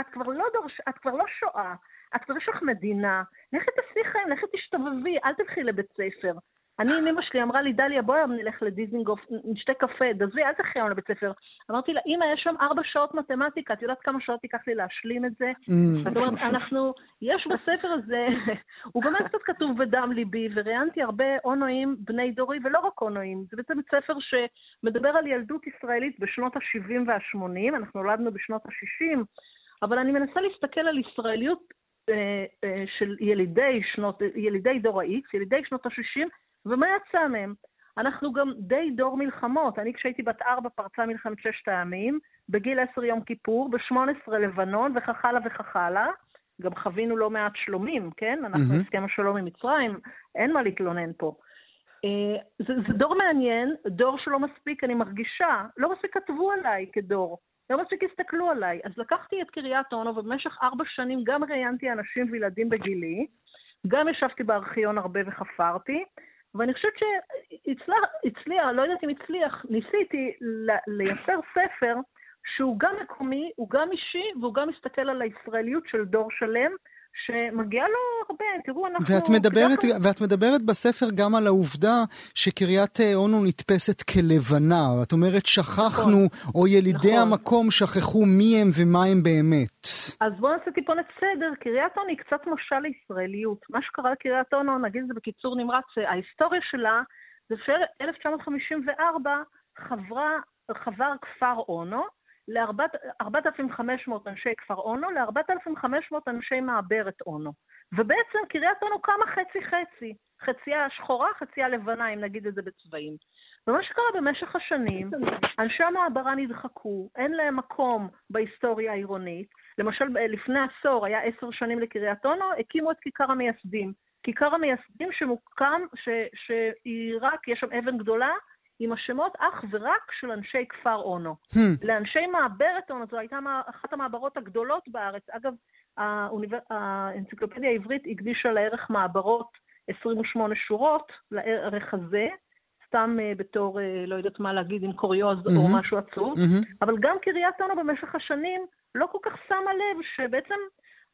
את 0.00 0.06
כבר 0.12 0.26
לא 0.26 0.44
דורש... 0.52 0.80
את 0.88 0.98
כבר 0.98 1.10
לא 1.10 1.24
שואה. 1.38 1.74
את 2.16 2.24
כבר 2.24 2.36
יש 2.36 2.48
לך 2.48 2.62
מדינה, 2.62 3.22
לכי 3.52 3.70
תעשי 3.76 4.08
חיים, 4.12 4.28
לכי 4.28 4.46
תשתובבי, 4.56 5.16
אל 5.24 5.34
תלכי 5.34 5.62
לבית 5.62 5.86
ספר. 5.92 6.32
אני, 6.80 7.10
אמא 7.10 7.22
שלי 7.22 7.42
אמרה 7.42 7.62
לי, 7.62 7.72
דליה, 7.72 8.02
בואי 8.02 8.18
היום 8.18 8.32
נלך 8.32 8.62
לדיזינגוף, 8.62 9.20
נשתה 9.44 9.74
קפה, 9.74 10.12
דזי, 10.14 10.44
אל 10.44 10.52
תלכי 10.52 10.78
היום 10.78 10.90
לבית 10.90 11.06
ספר. 11.06 11.32
אמרתי 11.70 11.92
לה, 11.92 12.00
אמא, 12.06 12.24
יש 12.34 12.40
שם 12.42 12.54
ארבע 12.60 12.82
שעות 12.84 13.14
מתמטיקה, 13.14 13.74
את 13.74 13.82
יודעת 13.82 14.00
כמה 14.00 14.20
שעות 14.20 14.44
ייקח 14.44 14.58
לי 14.66 14.74
להשלים 14.74 15.24
את 15.24 15.32
זה? 15.38 15.52
Mm. 15.62 15.72
זאת 16.04 16.16
אומרת, 16.16 16.32
אנחנו, 16.42 16.94
יש 17.22 17.46
בספר 17.46 17.88
הזה, 17.88 18.26
הוא 18.92 19.02
באמת 19.04 19.22
קצת 19.28 19.42
כתוב 19.44 19.78
בדם 19.78 20.12
ליבי, 20.14 20.48
וראיינתי 20.54 21.02
הרבה 21.02 21.24
אונואים 21.44 21.96
בני 21.98 22.30
דורי, 22.30 22.58
ולא 22.64 22.78
רק 22.78 23.02
אונואים. 23.02 23.44
זה 23.50 23.56
בעצם 23.56 23.78
ספר 23.90 24.14
שמדבר 24.20 25.08
על 25.08 25.26
ילדות 25.26 25.66
ישראלית 25.66 26.20
בשנות 26.20 26.56
ה-70 26.56 26.92
וה-80, 27.06 27.76
אנחנו 27.76 28.02
נולדנו 28.02 28.32
בשנות 28.32 28.66
ה-60, 28.66 29.18
אבל 29.82 29.98
אני 29.98 30.12
מנסה 30.12 30.40
להסתכל 30.40 30.80
על 30.80 30.98
ישראליות 30.98 31.62
אה, 32.08 32.44
אה, 32.64 32.84
של 32.98 33.16
ילידי 33.20 33.80
שנות, 33.94 34.22
ילידי 34.36 34.78
דור 34.78 35.00
ה-X, 35.00 35.36
ילידי 35.36 35.60
שנות 35.64 35.86
ה-60, 35.86 36.28
ומה 36.66 36.86
יצא 36.96 37.28
מהם? 37.28 37.54
אנחנו 37.98 38.32
גם 38.32 38.52
די 38.58 38.90
דור 38.96 39.16
מלחמות. 39.16 39.78
אני 39.78 39.94
כשהייתי 39.94 40.22
בת 40.22 40.42
ארבע 40.42 40.68
פרצה 40.68 41.06
מלחמת 41.06 41.38
ששת 41.38 41.68
הימים, 41.68 42.18
בגיל 42.48 42.78
עשר 42.80 43.04
יום 43.04 43.20
כיפור, 43.20 43.70
בשמונה 43.70 44.12
עשרה 44.12 44.38
לבנון, 44.38 44.96
וכך 44.96 45.24
הלאה 45.24 45.40
וכך 45.44 45.76
הלאה. 45.76 46.06
גם 46.62 46.74
חווינו 46.74 47.16
לא 47.16 47.30
מעט 47.30 47.52
שלומים, 47.54 48.10
כן? 48.16 48.44
אנחנו 48.44 48.74
mm-hmm. 48.74 48.82
הסכם 48.82 49.04
השלום 49.04 49.36
עם 49.36 49.44
מצרים, 49.44 49.98
אין 50.34 50.52
מה 50.52 50.62
להתלונן 50.62 51.10
פה. 51.16 51.34
אה, 52.04 52.42
זה, 52.58 52.74
זה 52.88 52.92
דור 52.92 53.14
מעניין, 53.14 53.74
דור 53.86 54.18
שלא 54.18 54.38
מספיק, 54.38 54.84
אני 54.84 54.94
מרגישה, 54.94 55.64
לא 55.76 55.92
מספיק 55.92 56.14
כתבו 56.14 56.52
עליי 56.52 56.86
כדור. 56.92 57.38
לא 57.70 57.82
מספיק 57.82 58.04
הסתכלו 58.04 58.50
עליי. 58.50 58.80
אז 58.84 58.92
לקחתי 58.96 59.42
את 59.42 59.50
קריית 59.50 59.92
אונו, 59.92 60.16
ובמשך 60.16 60.58
ארבע 60.62 60.84
שנים 60.86 61.20
גם 61.24 61.44
ראיינתי 61.44 61.92
אנשים 61.92 62.32
וילדים 62.32 62.68
בגילי, 62.68 63.26
גם 63.88 64.08
ישבתי 64.08 64.42
בארכיון 64.42 64.98
הרבה 64.98 65.20
וחפרתי, 65.26 66.04
ואני 66.58 66.74
חושבת 66.74 66.92
שהצליח, 66.98 68.64
לא 68.74 68.82
יודעת 68.82 69.04
אם 69.04 69.08
הצליח, 69.08 69.66
ניסיתי 69.70 70.32
לייצר 70.86 71.40
ספר 71.54 71.94
שהוא 72.56 72.78
גם 72.78 72.94
מקומי, 73.02 73.50
הוא 73.56 73.70
גם 73.70 73.92
אישי, 73.92 74.24
והוא 74.40 74.54
גם 74.54 74.68
מסתכל 74.68 75.08
על 75.10 75.22
הישראליות 75.22 75.84
של 75.86 76.04
דור 76.04 76.30
שלם, 76.30 76.70
שמגיע 77.26 77.82
לו 77.82 77.98
הרבה, 78.28 78.44
תראו, 78.64 78.86
אנחנו... 78.86 79.14
ואת 79.14 79.28
מדברת, 79.28 79.84
אנחנו... 79.84 80.02
ואת 80.04 80.20
מדברת 80.20 80.62
בספר 80.62 81.06
גם 81.14 81.34
על 81.34 81.46
העובדה 81.46 81.96
שקריית 82.34 82.98
אונו 83.14 83.44
נתפסת 83.44 84.02
כלבנה. 84.02 84.84
את 85.02 85.12
אומרת, 85.12 85.46
שכחנו, 85.46 86.24
נכון, 86.24 86.52
או 86.54 86.66
ילידי 86.66 87.14
נכון. 87.16 87.32
המקום 87.32 87.70
שכחו 87.70 88.24
מי 88.38 88.60
הם 88.60 88.68
ומה 88.76 89.04
הם 89.04 89.22
באמת. 89.22 89.82
אז 90.20 90.32
בואו 90.40 90.52
נעשה 90.52 90.70
טיפונת 90.70 91.06
סדר. 91.20 91.50
קריית 91.60 91.92
אונו 91.96 92.08
היא 92.08 92.18
קצת 92.18 92.40
משל 92.46 92.78
לישראליות. 92.78 93.60
מה 93.70 93.82
שקרה 93.82 94.12
לקריית 94.12 94.54
אונו, 94.54 94.78
נגיד 94.78 95.02
את 95.02 95.08
זה 95.08 95.14
בקיצור 95.14 95.56
נמרץ, 95.56 95.84
ההיסטוריה 95.96 96.60
שלה 96.70 97.02
זה 97.48 97.54
ש-1954 97.64 99.28
חבר 100.84 101.12
כפר 101.22 101.54
אונו, 101.68 102.02
ל-4,500 102.48 104.12
אנשי 104.26 104.54
כפר 104.58 104.74
אונו, 104.74 105.10
ל-4,500 105.10 106.16
אנשי 106.28 106.60
מעברת 106.60 107.20
אונו. 107.26 107.52
ובעצם 107.92 108.38
קריית 108.48 108.82
אונו 108.82 109.00
קמה 109.02 109.26
חצי-חצי, 109.26 110.14
חצייה 110.40 110.90
שחורה, 110.90 111.28
חצייה 111.38 111.68
לבנה, 111.68 112.08
אם 112.08 112.20
נגיד 112.20 112.46
את 112.46 112.54
זה 112.54 112.62
בצבעים. 112.62 113.16
ומה 113.66 113.82
שקרה 113.82 114.04
במשך 114.14 114.56
השנים, 114.56 115.10
אנשי 115.58 115.82
המעברה 115.82 116.34
נדחקו, 116.34 117.08
אין 117.16 117.32
להם 117.32 117.56
מקום 117.56 118.08
בהיסטוריה 118.30 118.92
העירונית. 118.92 119.48
למשל, 119.78 120.04
לפני 120.04 120.58
עשור, 120.60 121.06
היה 121.06 121.20
עשר 121.22 121.50
שנים 121.50 121.78
לקריית 121.78 122.26
אונו, 122.26 122.52
הקימו 122.58 122.90
את 122.90 123.00
כיכר 123.00 123.30
המייסדים. 123.30 123.92
כיכר 124.22 124.54
המייסדים 124.54 125.12
שמוקם, 125.12 125.82
שהיא 126.34 127.14
רק, 127.20 127.48
יש 127.48 127.58
שם 127.60 127.72
אבן 127.78 127.98
גדולה, 127.98 128.30
עם 128.78 128.92
השמות 128.92 129.32
אך 129.38 129.64
ורק 129.70 130.12
של 130.20 130.30
אנשי 130.30 130.64
כפר 130.68 130.96
אונו. 130.96 131.36
Hmm. 131.54 131.58
לאנשי 131.82 132.26
מעברת 132.26 132.90
אונו, 132.90 133.04
זו 133.10 133.18
הייתה 133.18 133.38
אחת 133.66 133.92
המעברות 133.92 134.36
הגדולות 134.36 134.82
בארץ. 134.88 135.22
אגב, 135.30 135.52
האוניבר... 135.96 136.58
האנציקלופדיה 136.70 137.70
העברית 137.70 138.02
הקדישה 138.10 138.52
לערך 138.52 138.90
מעברות 138.90 139.50
28 139.88 140.54
שורות, 140.54 141.12
לערך 141.30 141.94
הזה, 141.94 142.26
סתם 142.86 143.16
uh, 143.18 143.38
בתור, 143.38 143.78
uh, 143.78 143.82
לא 144.06 144.16
יודעת 144.16 144.40
מה 144.40 144.52
להגיד, 144.52 144.82
עם 144.82 144.92
קוריוז 144.92 145.38
mm-hmm. 145.38 145.56
או 145.56 145.68
משהו 145.72 145.98
עצוב, 145.98 146.38
mm-hmm. 146.38 146.66
אבל 146.82 146.94
גם 147.00 147.16
קריית 147.22 147.60
אונו 147.60 147.76
במשך 147.76 148.14
השנים 148.14 148.66
לא 148.94 149.06
כל 149.12 149.18
כך 149.22 149.32
שמה 149.48 149.74
לב 149.74 150.02
שבעצם 150.16 150.54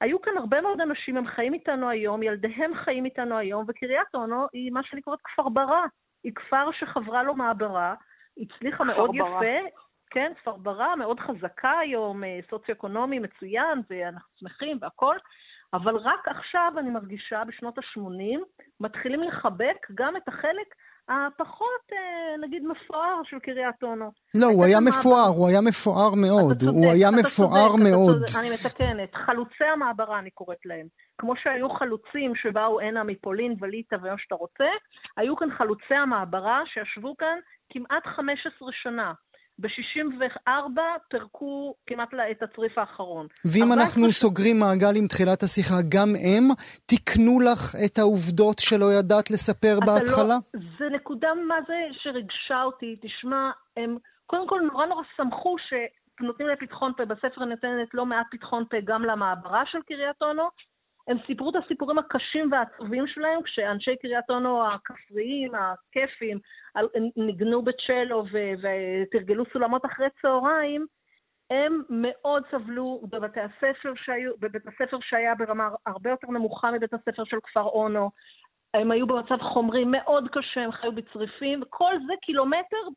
היו 0.01 0.23
כאן 0.23 0.33
הרבה 0.37 0.61
מאוד 0.61 0.81
אנשים, 0.81 1.17
הם 1.17 1.27
חיים 1.27 1.55
איתנו 1.55 1.89
היום, 1.89 2.23
ילדיהם 2.23 2.75
חיים 2.75 3.05
איתנו 3.05 3.39
היום, 3.39 3.65
וקריית 3.69 4.15
אונו 4.15 4.47
היא 4.53 4.73
מה 4.73 4.81
שאני 4.85 5.03
קוראת 5.03 5.21
כפר 5.25 5.49
ברא. 5.49 5.87
היא 6.25 6.33
כפר 6.35 6.73
שחברה 6.73 7.23
לו 7.23 7.35
מעברה, 7.35 7.95
הצליחה 8.39 8.85
מאוד. 8.85 9.11
יפה, 9.15 9.69
כן, 10.11 10.33
כפר 10.37 10.57
ברא, 10.57 10.97
מאוד 10.97 11.21
חזקה 11.21 11.79
היום, 11.79 12.25
אה, 12.25 12.39
סוציו-אקונומי 12.51 13.19
מצוין, 13.19 13.83
ואנחנו 13.91 14.29
שמחים 14.37 14.79
והכול, 14.81 15.19
אבל 15.75 15.97
רק 15.97 16.29
עכשיו 16.29 16.73
אני 16.79 16.91
מרגישה, 16.91 17.43
בשנות 17.45 17.79
ה-80, 17.79 18.39
מתחילים 18.81 19.23
לחבק 19.23 19.87
גם 19.95 20.17
את 20.17 20.29
החלק 20.29 20.75
הפחות, 21.09 21.85
אה, 21.93 22.47
נגיד, 22.47 22.63
מפואר 22.65 23.21
של 23.25 23.39
קריית 23.39 23.83
אונו. 23.83 24.11
לא, 24.35 24.47
הוא 24.47 24.65
היה 24.65 24.81
מפואר, 24.81 25.27
הוא 25.27 25.49
היה 25.49 25.61
מפואר 25.61 26.15
מאוד, 26.15 26.63
הוא 26.63 26.91
היה 26.93 27.11
מפואר 27.11 27.77
מאוד. 27.77 28.23
אני 28.39 28.51
מתקנת, 28.55 29.15
חלוצי 29.15 29.65
המעברה 29.73 30.19
אני 30.19 30.31
קוראת 30.31 30.67
להם. 30.67 30.87
כמו 31.19 31.37
שהיו 31.37 31.69
חלוצים 31.71 32.35
שבאו 32.35 32.81
הנה 32.81 33.05
מפולין 33.05 33.55
וליטא 33.61 33.97
ומה 34.03 34.15
שאתה 34.19 34.35
רוצה, 34.35 34.69
היו 35.17 35.37
כאן 35.37 35.49
חלוצי 35.59 35.95
המעברה 35.95 36.63
שישבו 36.67 37.17
כאן 37.17 37.39
כמעט 37.73 38.07
15 38.07 38.69
שנה. 38.83 39.13
ב-64 39.59 40.81
פירקו 41.09 41.75
כמעט 41.87 42.09
את 42.31 42.43
הצריף 42.43 42.79
האחרון. 42.79 43.27
ואם 43.45 43.73
אנחנו 43.73 44.13
ש... 44.13 44.15
סוגרים 44.15 44.59
מעגל 44.59 44.97
עם 44.97 45.07
תחילת 45.07 45.43
השיחה, 45.43 45.75
גם 45.89 46.09
הם 46.09 46.45
תיקנו 46.87 47.41
לך 47.41 47.75
את 47.87 47.99
העובדות 47.99 48.59
שלא 48.59 48.93
ידעת 48.99 49.31
לספר 49.31 49.75
לא- 49.81 49.87
בהתחלה? 49.87 50.39
לא, 50.55 50.61
זה 50.79 50.85
נקודה 50.97 51.29
מה 51.49 51.55
זה 51.69 51.75
שריגשה 51.93 52.63
אותי. 52.63 52.97
תשמע, 53.03 53.51
הם 53.77 53.97
קודם 54.27 54.49
כל 54.49 54.61
נורא 54.73 54.87
נורא 54.87 55.03
שמחו 55.17 55.57
שנותנים 55.69 56.49
להם 56.49 56.57
פתחון 56.61 56.93
פה. 56.97 57.05
בספר 57.05 57.45
נותנת 57.45 57.95
לא 57.95 58.07
מעט 58.07 58.27
פתחון 58.31 58.65
פה 58.71 58.77
גם 58.85 59.03
למעברה 59.03 59.63
של 59.67 59.79
קריית 59.87 60.23
אונו, 60.23 60.49
הם 61.09 61.17
סיפרו 61.27 61.51
את 61.51 61.55
הסיפורים 61.65 61.99
הקשים 61.99 62.53
והעצובים 62.53 63.07
שלהם, 63.07 63.43
כשאנשי 63.43 63.97
קריית 63.97 64.31
אונו 64.31 64.67
הכפריים, 64.67 65.53
הכיפים, 65.55 66.39
ניגנו 67.17 67.63
בצ'לו 67.63 68.25
ותרגלו 68.33 69.45
סולמות 69.53 69.85
אחרי 69.85 70.07
צהריים, 70.23 70.87
הם 71.51 71.83
מאוד 71.91 72.43
סבלו 72.51 73.03
בבתי 73.11 73.41
הספר 73.41 73.93
שהיו, 73.97 74.33
בבית 74.39 74.67
הספר 74.67 74.99
שהיה 75.01 75.35
ברמה 75.35 75.69
הרבה 75.87 76.11
יותר 76.11 76.27
נמוכה 76.31 76.71
מבית 76.71 76.95
הספר 76.95 77.25
של 77.25 77.39
כפר 77.43 77.63
אונו. 77.63 78.11
הם 78.75 78.91
היו 78.91 79.07
במצב 79.07 79.39
חומרי 79.39 79.85
מאוד 79.85 80.29
קשה, 80.33 80.61
הם 80.61 80.73
חיו 80.73 80.93
בצריפים, 80.93 81.63
וכל 81.63 81.95
זה 82.07 82.13
קילומטר, 82.23 82.89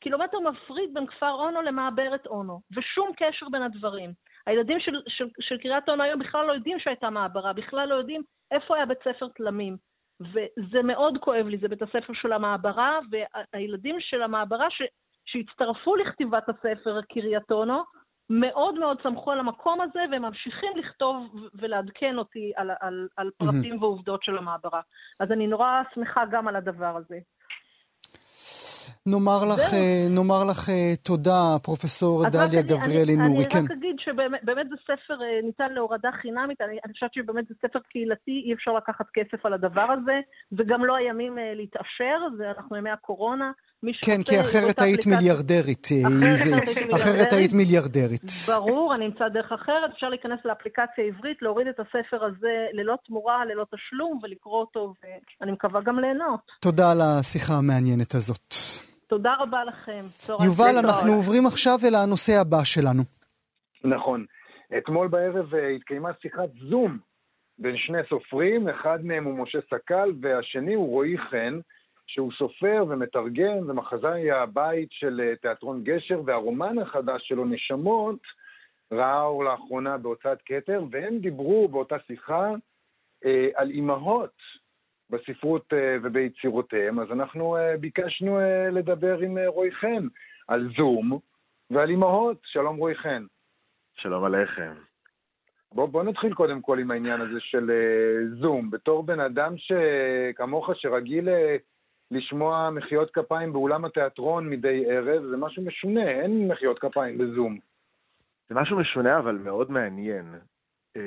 קילומטר 0.00 0.40
מפריד 0.40 0.94
בין 0.94 1.06
כפר 1.06 1.32
אונו 1.32 1.62
למעברת 1.62 2.26
אונו, 2.26 2.60
ושום 2.76 3.10
קשר 3.16 3.48
בין 3.48 3.62
הדברים. 3.62 4.12
הילדים 4.46 4.80
של, 4.80 5.00
של, 5.08 5.28
של 5.40 5.58
קריית 5.58 5.88
אונו 5.88 6.02
היום 6.02 6.20
בכלל 6.20 6.46
לא 6.46 6.52
יודעים 6.52 6.78
שהייתה 6.78 7.10
מעברה, 7.10 7.52
בכלל 7.52 7.88
לא 7.88 7.94
יודעים 7.94 8.22
איפה 8.50 8.76
היה 8.76 8.86
בית 8.86 8.98
ספר 8.98 9.28
תלמים. 9.28 9.76
וזה 10.20 10.82
מאוד 10.84 11.18
כואב 11.20 11.46
לי, 11.46 11.58
זה 11.58 11.68
בית 11.68 11.82
הספר 11.82 12.12
של 12.12 12.32
המעברה, 12.32 12.98
והילדים 13.52 13.96
של 14.00 14.22
המעברה 14.22 14.70
ש, 14.70 14.82
שהצטרפו 15.26 15.96
לכתיבת 15.96 16.48
הספר 16.48 17.00
קריית 17.02 17.50
אונו, 17.50 17.82
מאוד 18.30 18.74
מאוד 18.74 19.02
סמכו 19.02 19.32
על 19.32 19.38
המקום 19.38 19.80
הזה, 19.80 20.04
והם 20.10 20.22
ממשיכים 20.22 20.76
לכתוב 20.76 21.34
ולעדכן 21.54 22.18
אותי 22.18 22.52
על, 22.56 22.70
על, 22.80 23.08
על 23.16 23.30
פרטים 23.36 23.82
ועובדות 23.82 24.22
של 24.22 24.38
המעברה. 24.38 24.80
אז 25.20 25.32
אני 25.32 25.46
נורא 25.46 25.82
שמחה 25.94 26.24
גם 26.30 26.48
על 26.48 26.56
הדבר 26.56 26.96
הזה. 26.96 27.18
נאמר 29.06 29.44
לך, 29.44 29.74
אה, 29.74 30.06
נאמר 30.10 30.44
לך 30.44 30.68
אה, 30.68 30.92
תודה, 31.02 31.56
פרופסור 31.62 32.28
דליה 32.28 32.62
גבריאלי 32.62 33.16
נורי. 33.16 33.44
אני 33.44 33.50
כן. 33.50 33.64
רק 33.64 33.70
אגיד 33.70 33.96
שבאמת 33.98 34.68
זה 34.68 34.76
ספר 34.82 35.22
אה, 35.22 35.40
ניתן 35.42 35.72
להורדה 35.72 36.10
חינמית, 36.12 36.60
אני, 36.60 36.78
אני 36.84 36.92
חושבת 36.92 37.14
שבאמת 37.14 37.48
זה 37.48 37.54
ספר 37.62 37.78
קהילתי, 37.78 38.42
אי 38.46 38.52
אפשר 38.54 38.72
לקחת 38.72 39.06
כסף 39.14 39.46
על 39.46 39.52
הדבר 39.52 39.86
הזה, 39.92 40.20
זה 40.50 40.62
גם 40.66 40.84
לא 40.84 40.96
הימים 40.96 41.38
להתעשר, 41.54 42.18
זה 42.36 42.50
אנחנו 42.56 42.76
ימי 42.76 42.90
הקורונה. 42.90 43.52
כן, 44.04 44.22
כי 44.22 44.40
אחרת 44.40 44.80
היית 44.80 45.06
מיליארדרית. 45.06 45.86
אחרת 46.96 47.32
היית 47.32 47.52
מיליארדרית. 47.52 48.30
ברור, 48.48 48.94
אני 48.94 49.06
אמצא 49.06 49.28
דרך 49.28 49.52
אחרת. 49.52 49.90
אפשר 49.94 50.08
להיכנס 50.08 50.38
לאפליקציה 50.44 51.04
עברית, 51.04 51.42
להוריד 51.42 51.66
את 51.66 51.80
הספר 51.80 52.24
הזה 52.24 52.66
ללא 52.72 52.94
תמורה, 53.06 53.44
ללא 53.44 53.66
תשלום, 53.74 54.18
ולקרוא 54.22 54.60
אותו, 54.60 54.94
ואני 55.40 55.52
מקווה 55.52 55.80
גם 55.80 55.98
ליהנות. 55.98 56.40
תודה 56.60 56.92
על 56.92 57.00
השיחה 57.00 57.54
המעניינת 57.54 58.14
הזאת. 58.14 58.54
תודה 59.06 59.34
רבה 59.38 59.64
לכם. 59.64 60.00
יובל, 60.44 60.78
אנחנו 60.78 61.12
עוברים 61.12 61.46
עכשיו 61.46 61.78
אל 61.84 61.94
הנושא 61.94 62.32
הבא 62.40 62.64
שלנו. 62.64 63.02
נכון. 63.84 64.24
אתמול 64.78 65.08
בערב 65.08 65.54
אה, 65.54 65.68
התקיימה 65.68 66.10
שיחת 66.22 66.48
זום 66.70 66.98
בין 67.58 67.76
שני 67.76 67.98
סופרים, 68.08 68.68
אחד 68.68 68.98
מהם 69.04 69.24
הוא 69.24 69.38
משה 69.38 69.58
סקל 69.70 70.12
והשני 70.20 70.74
הוא 70.74 70.88
רועי 70.88 71.18
חן, 71.18 71.58
שהוא 72.06 72.32
סופר 72.32 72.84
ומתרגם 72.88 73.58
ומחזאי 73.68 74.30
הבית 74.30 74.88
של 74.92 75.20
אה, 75.20 75.36
תיאטרון 75.36 75.84
גשר, 75.84 76.20
והרומן 76.24 76.78
החדש 76.78 77.28
שלו, 77.28 77.44
נשמות, 77.44 78.20
ראה 78.92 79.22
אור 79.22 79.44
לאחרונה 79.44 79.98
בהוצאת 79.98 80.38
כתר, 80.44 80.84
והם 80.90 81.18
דיברו 81.18 81.68
באותה 81.68 81.96
שיחה 82.06 82.50
אה, 83.24 83.48
על 83.54 83.70
אימהות 83.70 84.42
בספרות 85.10 85.72
אה, 85.72 85.96
וביצירותיהם, 86.02 87.00
אז 87.00 87.12
אנחנו 87.12 87.56
אה, 87.56 87.76
ביקשנו 87.76 88.40
אה, 88.40 88.70
לדבר 88.70 89.18
עם 89.18 89.38
אה, 89.38 89.48
רועי 89.48 89.72
חן 89.72 90.06
על 90.48 90.68
זום 90.76 91.18
ועל 91.70 91.90
אימהות. 91.90 92.38
שלום 92.44 92.76
רועי 92.76 92.94
חן. 92.94 93.24
שלום 93.96 94.24
עליכם. 94.24 94.72
בוא, 95.72 95.86
בוא 95.86 96.02
נתחיל 96.02 96.34
קודם 96.34 96.62
כל 96.62 96.78
עם 96.78 96.90
העניין 96.90 97.20
הזה 97.20 97.40
של 97.40 97.70
uh, 97.70 98.40
זום. 98.40 98.70
בתור 98.70 99.02
בן 99.02 99.20
אדם 99.20 99.54
שכמוך, 99.56 100.70
שרגיל 100.74 101.28
uh, 101.28 101.32
לשמוע 102.10 102.70
מחיאות 102.70 103.10
כפיים 103.10 103.52
באולם 103.52 103.84
התיאטרון 103.84 104.50
מדי 104.50 104.84
ערב, 104.86 105.22
זה 105.30 105.36
משהו 105.36 105.62
משונה, 105.62 106.10
אין 106.10 106.48
מחיאות 106.48 106.78
כפיים 106.78 107.18
בזום. 107.18 107.58
זה 108.48 108.54
משהו 108.54 108.78
משונה 108.78 109.18
אבל 109.18 109.34
מאוד 109.34 109.70
מעניין, 109.70 110.34
uh, 110.34 111.00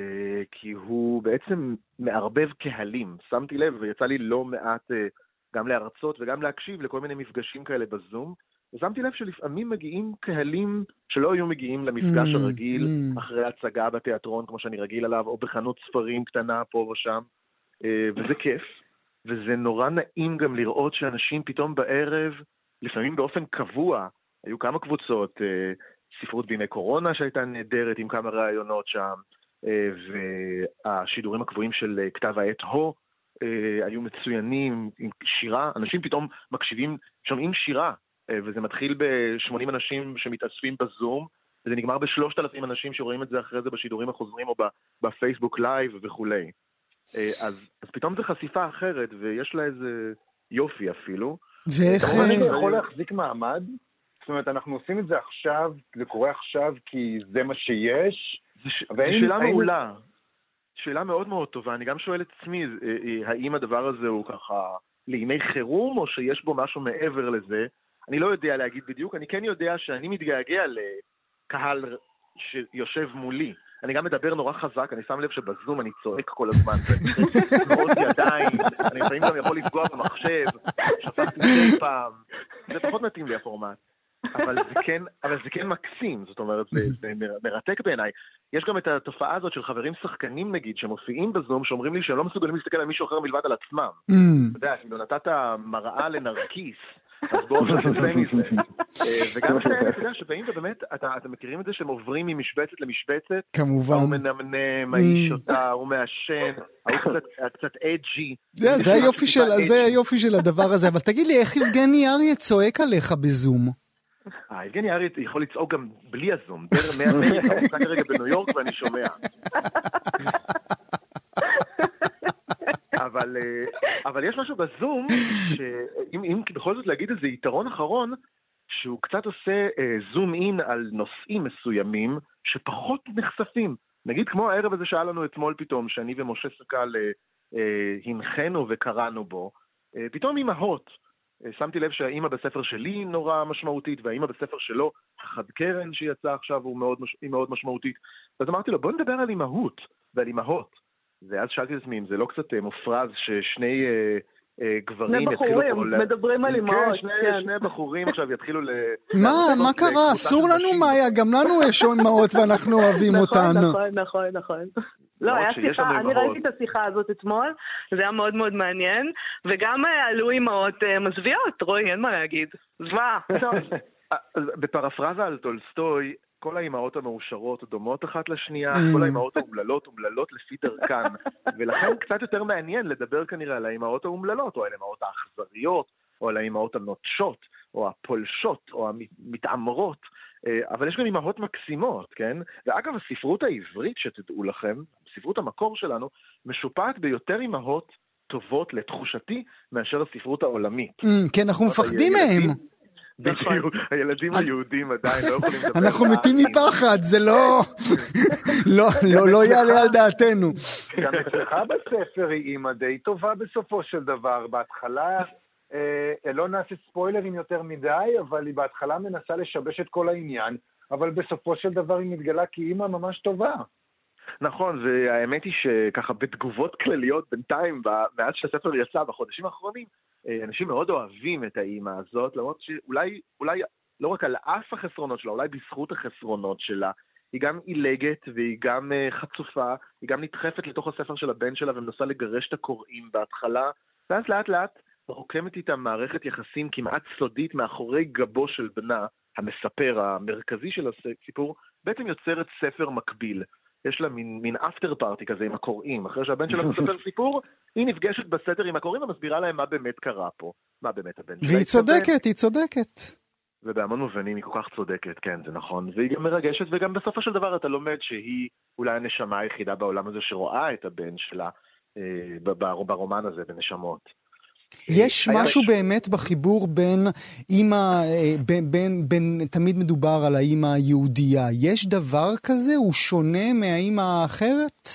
כי 0.51 0.71
הוא 0.71 1.23
בעצם 1.23 1.75
מערבב 1.99 2.49
קהלים. 2.51 3.17
שמתי 3.29 3.57
לב, 3.57 3.75
ויצא 3.79 4.05
לי 4.05 4.17
לא 4.17 4.45
מעט 4.45 4.91
uh, 4.91 4.95
גם 5.55 5.67
להרצות 5.67 6.21
וגם 6.21 6.41
להקשיב 6.41 6.81
לכל 6.81 7.01
מיני 7.01 7.15
מפגשים 7.15 7.63
כאלה 7.63 7.85
בזום, 7.85 8.33
ושמתי 8.73 9.01
לב 9.01 9.11
שלפעמים 9.13 9.69
מגיעים 9.69 10.13
קהלים 10.19 10.83
שלא 11.09 11.33
היו 11.33 11.47
מגיעים 11.47 11.85
למפגש 11.85 12.35
mm, 12.35 12.37
הרגיל 12.37 12.81
mm. 12.81 13.19
אחרי 13.19 13.45
הצגה 13.45 13.89
בתיאטרון, 13.89 14.45
כמו 14.45 14.59
שאני 14.59 14.77
רגיל 14.77 15.05
עליו, 15.05 15.27
או 15.27 15.37
בחנות 15.37 15.79
ספרים 15.87 16.25
קטנה 16.25 16.65
פה 16.65 16.89
ושם, 16.91 17.21
אה, 17.83 18.09
וזה 18.15 18.35
כיף. 18.35 18.61
וזה 19.25 19.55
נורא 19.55 19.89
נעים 19.89 20.37
גם 20.37 20.55
לראות 20.55 20.93
שאנשים 20.93 21.43
פתאום 21.43 21.75
בערב, 21.75 22.33
לפעמים 22.81 23.15
באופן 23.15 23.45
קבוע, 23.45 24.07
היו 24.45 24.59
כמה 24.59 24.79
קבוצות, 24.79 25.41
אה, 25.41 25.73
ספרות 26.21 26.45
בימי 26.45 26.67
קורונה 26.67 27.13
שהייתה 27.13 27.45
נהדרת 27.45 27.97
עם 27.99 28.07
כמה 28.07 28.29
ראיונות 28.29 28.87
שם, 28.87 29.13
אה, 29.65 29.89
והשידורים 30.85 31.41
הקבועים 31.41 31.71
של 31.71 32.09
כתב 32.13 32.39
העת 32.39 32.61
הו 32.61 32.93
היו 33.85 34.01
מצוינים 34.01 34.89
עם 34.99 35.09
שירה, 35.23 35.71
אנשים 35.75 36.01
פתאום 36.01 36.27
מקשיבים, 36.51 36.97
שומעים 37.23 37.53
שירה 37.53 37.93
אה, 38.29 38.39
וזה 38.45 38.61
מתחיל 38.61 38.93
ב-80 38.93 39.69
אנשים 39.69 40.17
שמתאספים 40.17 40.75
בזום, 40.79 41.27
וזה 41.65 41.75
נגמר 41.75 41.97
ב-3,000 41.97 42.63
אנשים 42.63 42.93
שרואים 42.93 43.23
את 43.23 43.29
זה 43.29 43.39
אחרי 43.39 43.61
זה 43.61 43.69
בשידורים 43.69 44.09
החוזרים 44.09 44.47
או 44.47 44.55
בפייסבוק 45.01 45.59
live 45.59 45.91
וכולי. 46.03 46.51
אה, 47.17 47.25
אז, 47.47 47.69
אז 47.83 47.89
פתאום 47.91 48.15
זו 48.15 48.23
חשיפה 48.23 48.67
אחרת, 48.67 49.09
ויש 49.19 49.55
לה 49.55 49.63
איזה 49.63 50.13
יופי 50.51 50.91
אפילו. 50.91 51.37
ואיך... 51.67 52.03
אני 52.25 52.33
יכול 52.33 52.71
להחזיק 52.71 53.11
מעמד? 53.11 53.63
זאת 54.19 54.29
אומרת, 54.29 54.47
אנחנו 54.47 54.73
עושים 54.73 54.99
את 54.99 55.07
זה 55.07 55.17
עכשיו, 55.17 55.73
זה 55.95 56.05
קורה 56.05 56.31
עכשיו 56.31 56.73
כי 56.85 57.19
זה 57.31 57.43
מה 57.43 57.55
שיש? 57.55 58.41
זו 58.63 58.69
שאלה 58.95 59.39
מעולה. 59.39 59.93
שאלה 60.75 61.03
מאוד 61.03 61.27
מאוד 61.27 61.47
טובה. 61.47 61.75
אני 61.75 61.85
גם 61.85 61.99
שואל 61.99 62.21
את 62.21 62.27
עצמי, 62.39 62.65
אה, 62.65 63.29
האם 63.29 63.55
הדבר 63.55 63.87
הזה 63.87 64.07
הוא 64.07 64.25
ככה 64.25 64.75
לימי 65.07 65.39
חירום, 65.39 65.97
או 65.97 66.07
שיש 66.07 66.43
בו 66.43 66.53
משהו 66.53 66.81
מעבר 66.81 67.29
לזה? 67.29 67.67
אני 68.09 68.19
לא 68.19 68.27
יודע 68.27 68.57
להגיד 68.57 68.83
בדיוק, 68.87 69.15
אני 69.15 69.27
כן 69.27 69.43
יודע 69.43 69.77
שאני 69.77 70.07
מתגעגע 70.07 70.63
לקהל 70.67 71.97
שיושב 72.37 73.09
מולי. 73.13 73.53
אני 73.83 73.93
גם 73.93 74.05
מדבר 74.05 74.33
נורא 74.33 74.53
חזק, 74.53 74.89
אני 74.93 75.01
שם 75.07 75.19
לב 75.19 75.29
שבזום 75.29 75.81
אני 75.81 75.89
צועק 76.03 76.29
כל 76.29 76.49
הזמן, 76.49 76.73
תנועות 77.65 77.91
ידיים, 77.91 78.49
אני 78.91 78.99
לפעמים 78.99 79.21
גם 79.21 79.37
יכול 79.37 79.57
לפגוע 79.57 79.83
במחשב, 79.91 80.45
שפכתי 80.99 81.39
מדי 81.39 81.79
פעם, 81.79 82.11
זה 82.67 82.79
פחות 82.79 83.01
מתאים 83.01 83.27
לי 83.27 83.35
הפורמט. 83.35 83.77
אבל 84.35 84.55
זה 84.55 84.79
כן, 84.85 85.03
אבל 85.23 85.37
זה 85.43 85.49
כן 85.49 85.67
מקסים, 85.67 86.25
זאת 86.27 86.39
אומרת, 86.39 86.65
זה, 86.71 86.81
זה 87.01 87.13
מרתק 87.43 87.81
בעיניי. 87.81 88.11
יש 88.53 88.63
גם 88.67 88.77
את 88.77 88.87
התופעה 88.87 89.35
הזאת 89.35 89.53
של 89.53 89.63
חברים 89.63 89.93
שחקנים 90.01 90.55
נגיד, 90.55 90.77
שמופיעים 90.77 91.33
בזום, 91.33 91.63
שאומרים 91.63 91.95
לי 91.95 92.03
שהם 92.03 92.17
לא 92.17 92.23
מסוגלים 92.23 92.55
להסתכל 92.55 92.77
על 92.77 92.85
מישהו 92.85 93.05
אחר 93.05 93.19
מלבד 93.19 93.39
על 93.43 93.51
עצמם. 93.51 93.89
Mm. 94.11 94.13
אתה 94.51 94.57
יודע, 94.57 94.75
אם 94.85 94.93
נתת 94.93 95.27
מראה 95.65 96.09
לנרקיס, 96.09 96.77
אז 97.21 97.39
בואו 97.49 97.65
נעשה 97.65 97.89
מזה. 97.89 98.43
אה, 99.01 99.05
וגם 99.35 99.57
אתה 99.57 99.69
יודע, 99.97 100.13
שבאים 100.13 100.45
ובאמת, 100.47 100.77
אתם 100.93 101.31
מכירים 101.31 101.61
את 101.61 101.65
זה 101.65 101.71
שהם 101.73 101.87
עוברים 101.87 102.25
ממשבצת 102.27 102.81
למשבצת? 102.81 103.43
כמובן. 103.53 103.95
הוא 103.95 104.09
מנמנם, 104.09 104.93
האיש 104.93 105.31
אותה, 105.31 105.71
הוא 105.71 105.87
מעשן, 105.87 106.61
ההוא 106.85 107.19
קצת 107.53 107.75
אג'י. 107.83 108.35
זה 108.53 108.93
היופי 109.83 110.17
של 110.17 110.35
הדבר 110.35 110.71
הזה, 110.73 110.87
אבל 110.87 110.99
תגיד 110.99 111.27
לי, 111.27 111.39
איך 111.39 111.55
יבגני 111.55 112.07
אריה 112.07 112.35
צועק 112.35 112.79
עליך 112.79 113.11
בזום? 113.11 113.69
אה, 114.51 114.65
יבגני 114.65 114.91
אריה 114.91 115.09
יכול 115.17 115.41
לצעוק 115.41 115.73
גם 115.73 115.89
בלי 116.09 116.29
הזום, 116.33 116.67
דרך 116.73 116.99
מאמריקה, 116.99 117.47
הוא 117.53 117.61
נמצא 117.61 117.79
כרגע 117.79 118.01
בניו 118.09 118.27
יורק 118.27 118.55
ואני 118.55 118.73
שומע. 118.73 119.07
אבל, 123.19 123.37
אה, 123.37 123.89
אבל 124.05 124.23
יש 124.23 124.37
משהו 124.37 124.55
בזום, 124.55 125.07
שאם 125.55 126.41
בכל 126.53 126.75
זאת 126.75 126.87
להגיד 126.87 127.09
איזה 127.09 127.27
יתרון 127.27 127.67
אחרון, 127.67 128.13
שהוא 128.69 129.01
קצת 129.01 129.25
עושה 129.25 129.67
אה, 129.79 129.97
זום 130.13 130.33
אין 130.33 130.59
על 130.59 130.89
נושאים 130.91 131.43
מסוימים 131.43 132.19
שפחות 132.43 133.01
נחשפים. 133.15 133.75
נגיד 134.05 134.29
כמו 134.29 134.49
הערב 134.49 134.73
הזה 134.73 134.85
שהיה 134.85 135.03
לנו 135.03 135.25
אתמול 135.25 135.53
פתאום, 135.57 135.89
שאני 135.89 136.13
ומשה 136.17 136.49
סקל 136.59 136.93
אה, 136.95 137.11
אה, 137.55 137.97
הנחינו 138.05 138.65
וקראנו 138.69 139.23
בו, 139.23 139.51
אה, 139.97 140.07
פתאום 140.11 140.37
אימהות. 140.37 140.89
אה, 141.45 141.51
שמתי 141.57 141.79
לב 141.79 141.91
שהאימא 141.91 142.27
בספר 142.27 142.63
שלי 142.63 143.05
נורא 143.05 143.43
משמעותית, 143.43 143.99
והאימא 144.03 144.25
בספר 144.25 144.57
שלו, 144.59 144.91
חד 145.19 145.51
קרן 145.51 145.93
שיצא 145.93 146.33
עכשיו, 146.33 146.63
הוא 146.63 146.77
מאוד, 146.77 146.99
היא 147.21 147.29
מאוד 147.29 147.51
משמעותית. 147.51 147.95
אז 148.39 148.49
אמרתי 148.49 148.71
לו, 148.71 148.79
בוא 148.79 148.91
נדבר 148.91 149.13
על 149.13 149.29
אימהות 149.29 149.81
ועל 150.13 150.27
אימהות. 150.27 150.78
ואז 151.27 151.49
שאלתי 151.51 151.75
את 151.75 151.81
עצמי 151.81 151.99
אם 151.99 152.05
זה 152.09 152.17
לא 152.17 152.25
קצת 152.25 152.53
אה, 152.53 152.61
מופרז 152.61 153.09
ששני 153.15 153.85
אה, 153.85 154.17
אה, 154.61 154.77
גברים 154.85 155.31
יתחילו... 155.31 155.61
שני 155.61 155.71
בחורים, 155.71 155.99
מדברים 155.99 156.45
על 156.45 156.51
כן, 156.51 156.55
אימהות. 156.55 156.85
כן, 156.91 156.95
שני, 156.95 157.41
שני 157.41 157.59
בחורים 157.65 158.07
עכשיו 158.07 158.33
יתחילו 158.33 158.61
ל... 158.61 158.69
מה, 159.13 159.63
מה 159.63 159.73
קרה? 159.73 160.11
אסור 160.13 160.43
לנו, 160.49 160.79
מאיה? 160.79 161.09
גם 161.15 161.27
לנו 161.33 161.63
יש 161.69 161.83
אימהות 161.83 162.35
ואנחנו 162.35 162.79
אוהבים 162.79 163.13
נכון, 163.15 163.21
אותן. 163.21 163.59
נכון, 163.69 163.89
נכון, 163.93 164.25
נכון. 164.33 164.65
לא, 165.21 165.35
היה 165.35 165.53
שיחה, 165.53 165.99
אני 165.99 166.13
ראיתי 166.13 166.39
את 166.39 166.53
השיחה 166.55 166.85
הזאת 166.85 167.09
אתמול, 167.11 167.53
זה 167.95 168.01
היה 168.01 168.11
מאוד 168.11 168.35
מאוד 168.35 168.53
מעניין, 168.53 169.11
וגם 169.45 169.83
עלו 170.09 170.29
אימהות 170.29 170.83
מזוויעות, 171.01 171.61
רועי, 171.61 171.91
אין 171.91 172.01
מה 172.01 172.11
להגיד. 172.11 172.49
זוועה. 172.79 173.19
בפרפרזה 174.59 175.25
על 175.25 175.37
טולסטוי, 175.37 176.13
כל 176.39 176.57
האימהות 176.57 176.95
המאושרות 176.95 177.63
דומות 177.69 178.05
אחת 178.05 178.29
לשנייה, 178.29 178.73
mm. 178.73 178.93
כל 178.93 179.03
האימהות 179.03 179.37
האומללות 179.37 179.87
אומללות 179.87 180.29
לפי 180.33 180.55
דרכן, 180.61 181.09
ולכן 181.57 181.95
קצת 181.99 182.21
יותר 182.21 182.43
מעניין 182.43 182.87
לדבר 182.87 183.25
כנראה 183.25 183.57
על 183.57 183.65
האימהות 183.65 184.05
האומללות, 184.05 184.55
או 184.55 184.65
על 184.65 184.71
האימהות 184.71 184.99
האכזריות, 185.01 185.91
או 186.21 186.29
על 186.29 186.37
האימהות 186.37 186.75
הנוטשות, 186.75 187.37
או 187.73 187.89
הפולשות, 187.89 188.69
או 188.73 188.89
המתעמרות, 188.89 189.97
אה, 190.47 190.59
אבל 190.69 190.87
יש 190.87 190.95
גם 190.99 191.05
אימהות 191.05 191.39
מקסימות, 191.39 192.13
כן? 192.15 192.37
ואגב, 192.67 192.93
הספרות 192.95 193.43
העברית, 193.43 193.97
שתדעו 193.97 194.43
לכם, 194.43 194.75
ספרות 195.15 195.37
המקור 195.37 195.75
שלנו, 195.75 196.09
משופעת 196.45 196.99
ביותר 196.99 197.41
אימהות 197.41 197.91
טובות 198.27 198.73
לתחושתי 198.73 199.43
מאשר 199.71 200.01
הספרות 200.01 200.43
העולמית. 200.43 200.91
Mm, 201.01 201.29
כן, 201.33 201.47
אנחנו 201.47 201.65
מפחדים 201.65 202.13
מהם. 202.13 202.55
נכון. 203.19 203.57
בדיוק, 203.57 203.73
הילדים 203.91 204.35
היהודים 204.35 204.91
עדיין 204.91 205.25
לא 205.25 205.35
יכולים 205.35 205.61
לדבר. 205.65 205.79
אנחנו 205.79 206.05
מתים 206.05 206.37
מפחד, 206.37 206.97
זה 207.01 207.19
לא... 207.19 207.61
לא, 208.77 208.87
לא, 209.13 209.27
לא 209.31 209.45
יעלה 209.45 209.81
על 209.81 209.87
דעתנו. 209.93 210.47
גם 211.01 211.13
אצלך 211.15 211.55
בספר 211.67 212.29
היא 212.29 212.51
אימא 212.51 212.73
די 212.73 212.97
טובה 212.97 213.35
בסופו 213.35 213.83
של 213.83 214.03
דבר. 214.03 214.47
בהתחלה, 214.47 215.23
אה, 215.73 216.33
לא 216.33 216.47
נעשה 216.47 216.75
ספוילרים 216.89 217.35
יותר 217.35 217.61
מדי, 217.61 218.19
אבל 218.19 218.45
היא 218.45 218.55
בהתחלה 218.55 218.99
מנסה 218.99 219.35
לשבש 219.35 219.79
את 219.79 219.87
כל 219.89 220.09
העניין. 220.09 220.57
אבל 220.91 221.09
בסופו 221.09 221.55
של 221.55 221.69
דבר 221.69 221.97
היא 221.97 222.09
מתגלה 222.09 222.45
כאימא 222.45 222.87
ממש 222.87 223.21
טובה. 223.21 223.53
נכון, 224.41 224.85
והאמת 224.85 225.43
היא 225.43 225.53
שככה 225.53 226.13
בתגובות 226.13 226.75
כלליות 226.75 227.25
בינתיים, 227.31 227.81
מאז 228.17 228.33
שהספר 228.35 228.75
יצא 228.75 229.03
בחודשים 229.03 229.45
האחרונים, 229.45 229.85
אה, 230.27 230.43
אנשים 230.43 230.67
מאוד 230.67 230.89
אוהבים 230.89 231.43
את 231.43 231.57
האימא 231.57 231.89
הזאת, 231.89 232.35
למרות 232.35 232.61
שאולי 232.61 233.21
אולי 233.39 233.61
לא 233.99 234.07
רק 234.07 234.23
על 234.23 234.35
אף 234.35 234.73
החסרונות 234.73 235.19
שלה, 235.19 235.31
אולי 235.31 235.47
בזכות 235.47 235.91
החסרונות 235.91 236.59
שלה, 236.59 236.91
היא 237.33 237.41
גם 237.41 237.59
עילגת 237.65 238.21
והיא 238.35 238.57
גם 238.61 238.91
uh, 238.91 239.13
חצופה, 239.13 239.73
היא 240.01 240.09
גם 240.09 240.21
נדחפת 240.21 240.67
לתוך 240.67 240.87
הספר 240.87 241.15
של 241.15 241.29
הבן 241.29 241.55
שלה 241.55 241.71
ומנסה 241.75 242.05
לגרש 242.05 242.47
את 242.47 242.53
הקוראים 242.53 243.09
בהתחלה, 243.13 243.71
ואז 244.09 244.23
לאט 244.29 244.49
לאט 244.49 244.79
רוקמת 245.07 245.55
איתה 245.55 245.75
מערכת 245.75 246.25
יחסים 246.25 246.69
כמעט 246.71 247.03
סודית 247.17 247.55
מאחורי 247.55 248.05
גבו 248.05 248.47
של 248.47 248.69
בנה, 248.75 249.05
המספר 249.37 249.99
המרכזי 249.99 250.71
של 250.71 250.87
הסיפור, 250.87 251.55
בעצם 251.83 252.07
יוצרת 252.07 252.47
ספר 252.61 252.89
מקביל. 252.89 253.43
יש 253.87 254.01
לה 254.01 254.09
מין, 254.09 254.39
מין 254.41 254.55
אפטר 254.55 254.95
פארטי 254.95 255.25
כזה 255.25 255.45
עם 255.45 255.55
הקוראים. 255.55 256.05
אחרי 256.05 256.25
שהבן 256.25 256.49
שלה 256.49 256.63
מספר 256.63 256.97
סיפור, 257.05 257.41
היא 257.75 257.85
נפגשת 257.85 258.25
בסתר 258.25 258.63
עם 258.63 258.75
הקוראים 258.75 259.03
ומסבירה 259.03 259.39
להם 259.39 259.55
מה 259.55 259.65
באמת 259.65 259.99
קרה 259.99 260.29
פה. 260.37 260.51
מה 260.81 260.91
באמת 260.91 261.19
הבן 261.19 261.35
שלה. 261.39 261.55
והיא 261.55 261.65
צודקת, 261.65 262.25
היא 262.25 262.33
צודקת. 262.33 263.19
ובהמון 263.63 263.99
מובנים 263.99 264.35
היא 264.35 264.43
כל 264.43 264.61
כך 264.61 264.75
צודקת, 264.75 265.19
כן, 265.21 265.43
זה 265.45 265.51
נכון. 265.51 265.89
והיא 265.95 266.15
גם 266.15 266.23
מרגשת, 266.23 266.65
וגם 266.71 266.93
בסופו 266.93 267.21
של 267.21 267.31
דבר 267.31 267.55
אתה 267.55 267.67
לומד 267.67 267.97
שהיא 268.01 268.49
אולי 268.77 268.95
הנשמה 268.95 269.39
היחידה 269.39 269.75
בעולם 269.75 270.07
הזה 270.07 270.17
שרואה 270.21 270.73
את 270.73 270.85
הבן 270.85 271.17
שלה 271.17 271.49
אה, 271.97 272.53
ברומן 272.85 273.25
הזה, 273.25 273.41
בנשמות. 273.47 274.01
יש 274.89 275.29
משהו 275.33 275.61
באמת 275.67 276.07
בחיבור 276.07 276.67
בין 276.67 277.07
אימא, 277.49 277.75
אה, 277.75 278.35
בין, 278.45 278.71
בין, 278.71 279.09
בין, 279.09 279.47
תמיד 279.51 279.77
מדובר 279.77 280.21
על 280.27 280.35
האימא 280.35 280.67
היהודייה. 280.67 281.47
יש 281.61 281.87
דבר 281.87 282.31
כזה? 282.43 282.75
הוא 282.75 282.93
שונה 282.93 283.53
מהאימא 283.53 284.01
האחרת? 284.01 284.87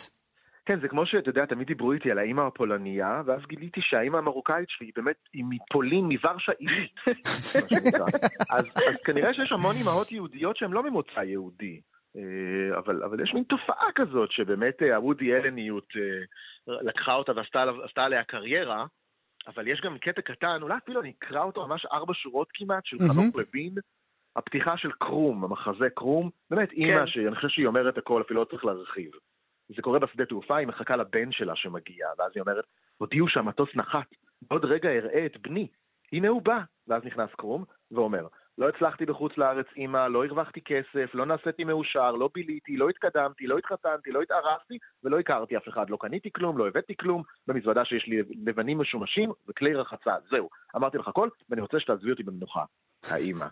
כן, 0.67 0.81
זה 0.81 0.89
כמו 0.89 1.07
שאתה 1.07 1.31
יודע, 1.31 1.47
תמיד 1.47 1.67
דיברו 1.67 1.93
איתי 1.93 2.11
על 2.11 2.19
האימא 2.19 2.41
הפולניה, 2.41 3.23
ואז 3.27 3.41
גיליתי 3.49 3.81
שהאימא 3.83 4.17
המרוקאית 4.17 4.69
שלי 4.69 4.87
היא 4.87 4.93
באמת, 4.97 5.17
היא 5.33 5.45
מפולין, 5.49 6.05
מוורשה 6.05 6.53
עילית, 6.59 6.95
אז, 8.51 8.65
אז 8.89 8.97
כנראה 9.05 9.35
שיש 9.35 9.53
המון 9.53 9.77
אימהות 9.77 10.13
יהודיות 10.13 10.57
שהן 10.57 10.71
לא 10.71 10.83
ממוצא 10.83 11.21
יהודי. 11.21 11.81
אה, 12.17 12.79
אבל, 12.79 13.03
אבל 13.03 13.23
יש 13.23 13.35
מין 13.35 13.45
תופעה 13.45 13.93
כזאת 13.95 14.33
שבאמת 14.33 14.83
הוודי 14.95 15.35
אלניות 15.35 15.89
לקחה 16.67 17.15
אותה 17.15 17.33
ועשתה 17.37 18.05
עליה 18.05 18.25
קריירה, 18.25 18.87
אבל 19.47 19.69
יש 19.69 19.81
גם 19.81 19.99
קטע 19.99 20.23
קטן, 20.23 20.59
אולי 20.63 20.77
אפילו 20.77 21.01
אני 21.01 21.13
אקרא 21.19 21.43
אותו 21.43 21.67
ממש 21.67 21.87
ארבע 21.87 22.15
שורות 22.15 22.49
כמעט, 22.55 22.87
של 22.87 22.99
חנוך 22.99 23.37
לוין, 23.37 23.75
הפתיחה 24.37 24.77
של 24.77 24.93
קרום, 24.93 25.45
המחזה 25.45 25.91
קרום, 25.95 26.31
באמת 26.51 26.73
אימא 26.73 27.01
כן. 27.01 27.07
שאני 27.07 27.35
חושב 27.35 27.49
שהיא 27.49 27.67
אומרת 27.67 27.99
הכל, 27.99 28.23
אפילו 28.23 28.41
לא 28.41 28.45
צריך 28.45 28.65
להרחיב. 28.65 29.11
זה 29.77 29.83
קורה 29.83 29.99
בשדה 29.99 30.27
תעופה, 30.27 30.57
היא 30.57 30.67
מחכה 30.67 30.97
לבן 30.97 31.33
שלה 31.33 31.57
שמגיע, 31.57 32.09
ואז 32.19 32.33
היא 32.35 32.41
אומרת, 32.41 32.65
הודיעו 32.97 33.29
שהמטוס 33.29 33.69
נחת, 33.75 34.07
בעוד 34.43 34.65
רגע 34.65 34.89
אראה 34.89 35.27
את 35.27 35.37
בני, 35.37 35.69
הנה 36.13 36.29
הוא 36.29 36.43
בא. 36.43 36.61
ואז 36.87 37.05
נכנס 37.05 37.31
קרום 37.37 37.65
ואומר, 37.91 38.27
לא 38.59 38.69
הצלחתי 38.69 39.07
בחוץ 39.07 39.39
לארץ, 39.39 39.67
אמא, 39.77 40.07
לא 40.09 40.25
הרווחתי 40.25 40.61
כסף, 40.61 41.15
לא 41.15 41.27
נעשיתי 41.27 41.65
מאושר, 41.65 42.13
לא 42.13 42.31
ביליתי, 42.35 42.77
לא 42.77 42.89
התקדמתי, 42.89 43.47
לא 43.47 43.59
התחתנתי, 43.59 44.11
לא 44.11 44.23
התארחתי 44.23 44.79
ולא 45.05 45.19
הכרתי 45.19 45.57
אף 45.57 45.69
אחד. 45.69 45.91
לא 45.91 45.97
קניתי 46.01 46.31
כלום, 46.33 46.59
לא 46.59 46.69
הבאתי 46.69 46.97
כלום, 46.97 47.23
במזוודה 47.47 47.85
שיש 47.85 48.07
לי 48.07 48.23
לבנים 48.47 48.79
משומשים 48.79 49.33
וכלי 49.49 49.75
רחצה. 49.75 50.15
זהו, 50.31 50.49
אמרתי 50.77 50.99
לך 50.99 51.09
הכל, 51.09 51.29
ואני 51.51 51.61
רוצה 51.61 51.81
שתעזבי 51.81 52.11
אותי 52.11 52.23
במנוחה. 52.23 52.65
האמא. 53.11 53.47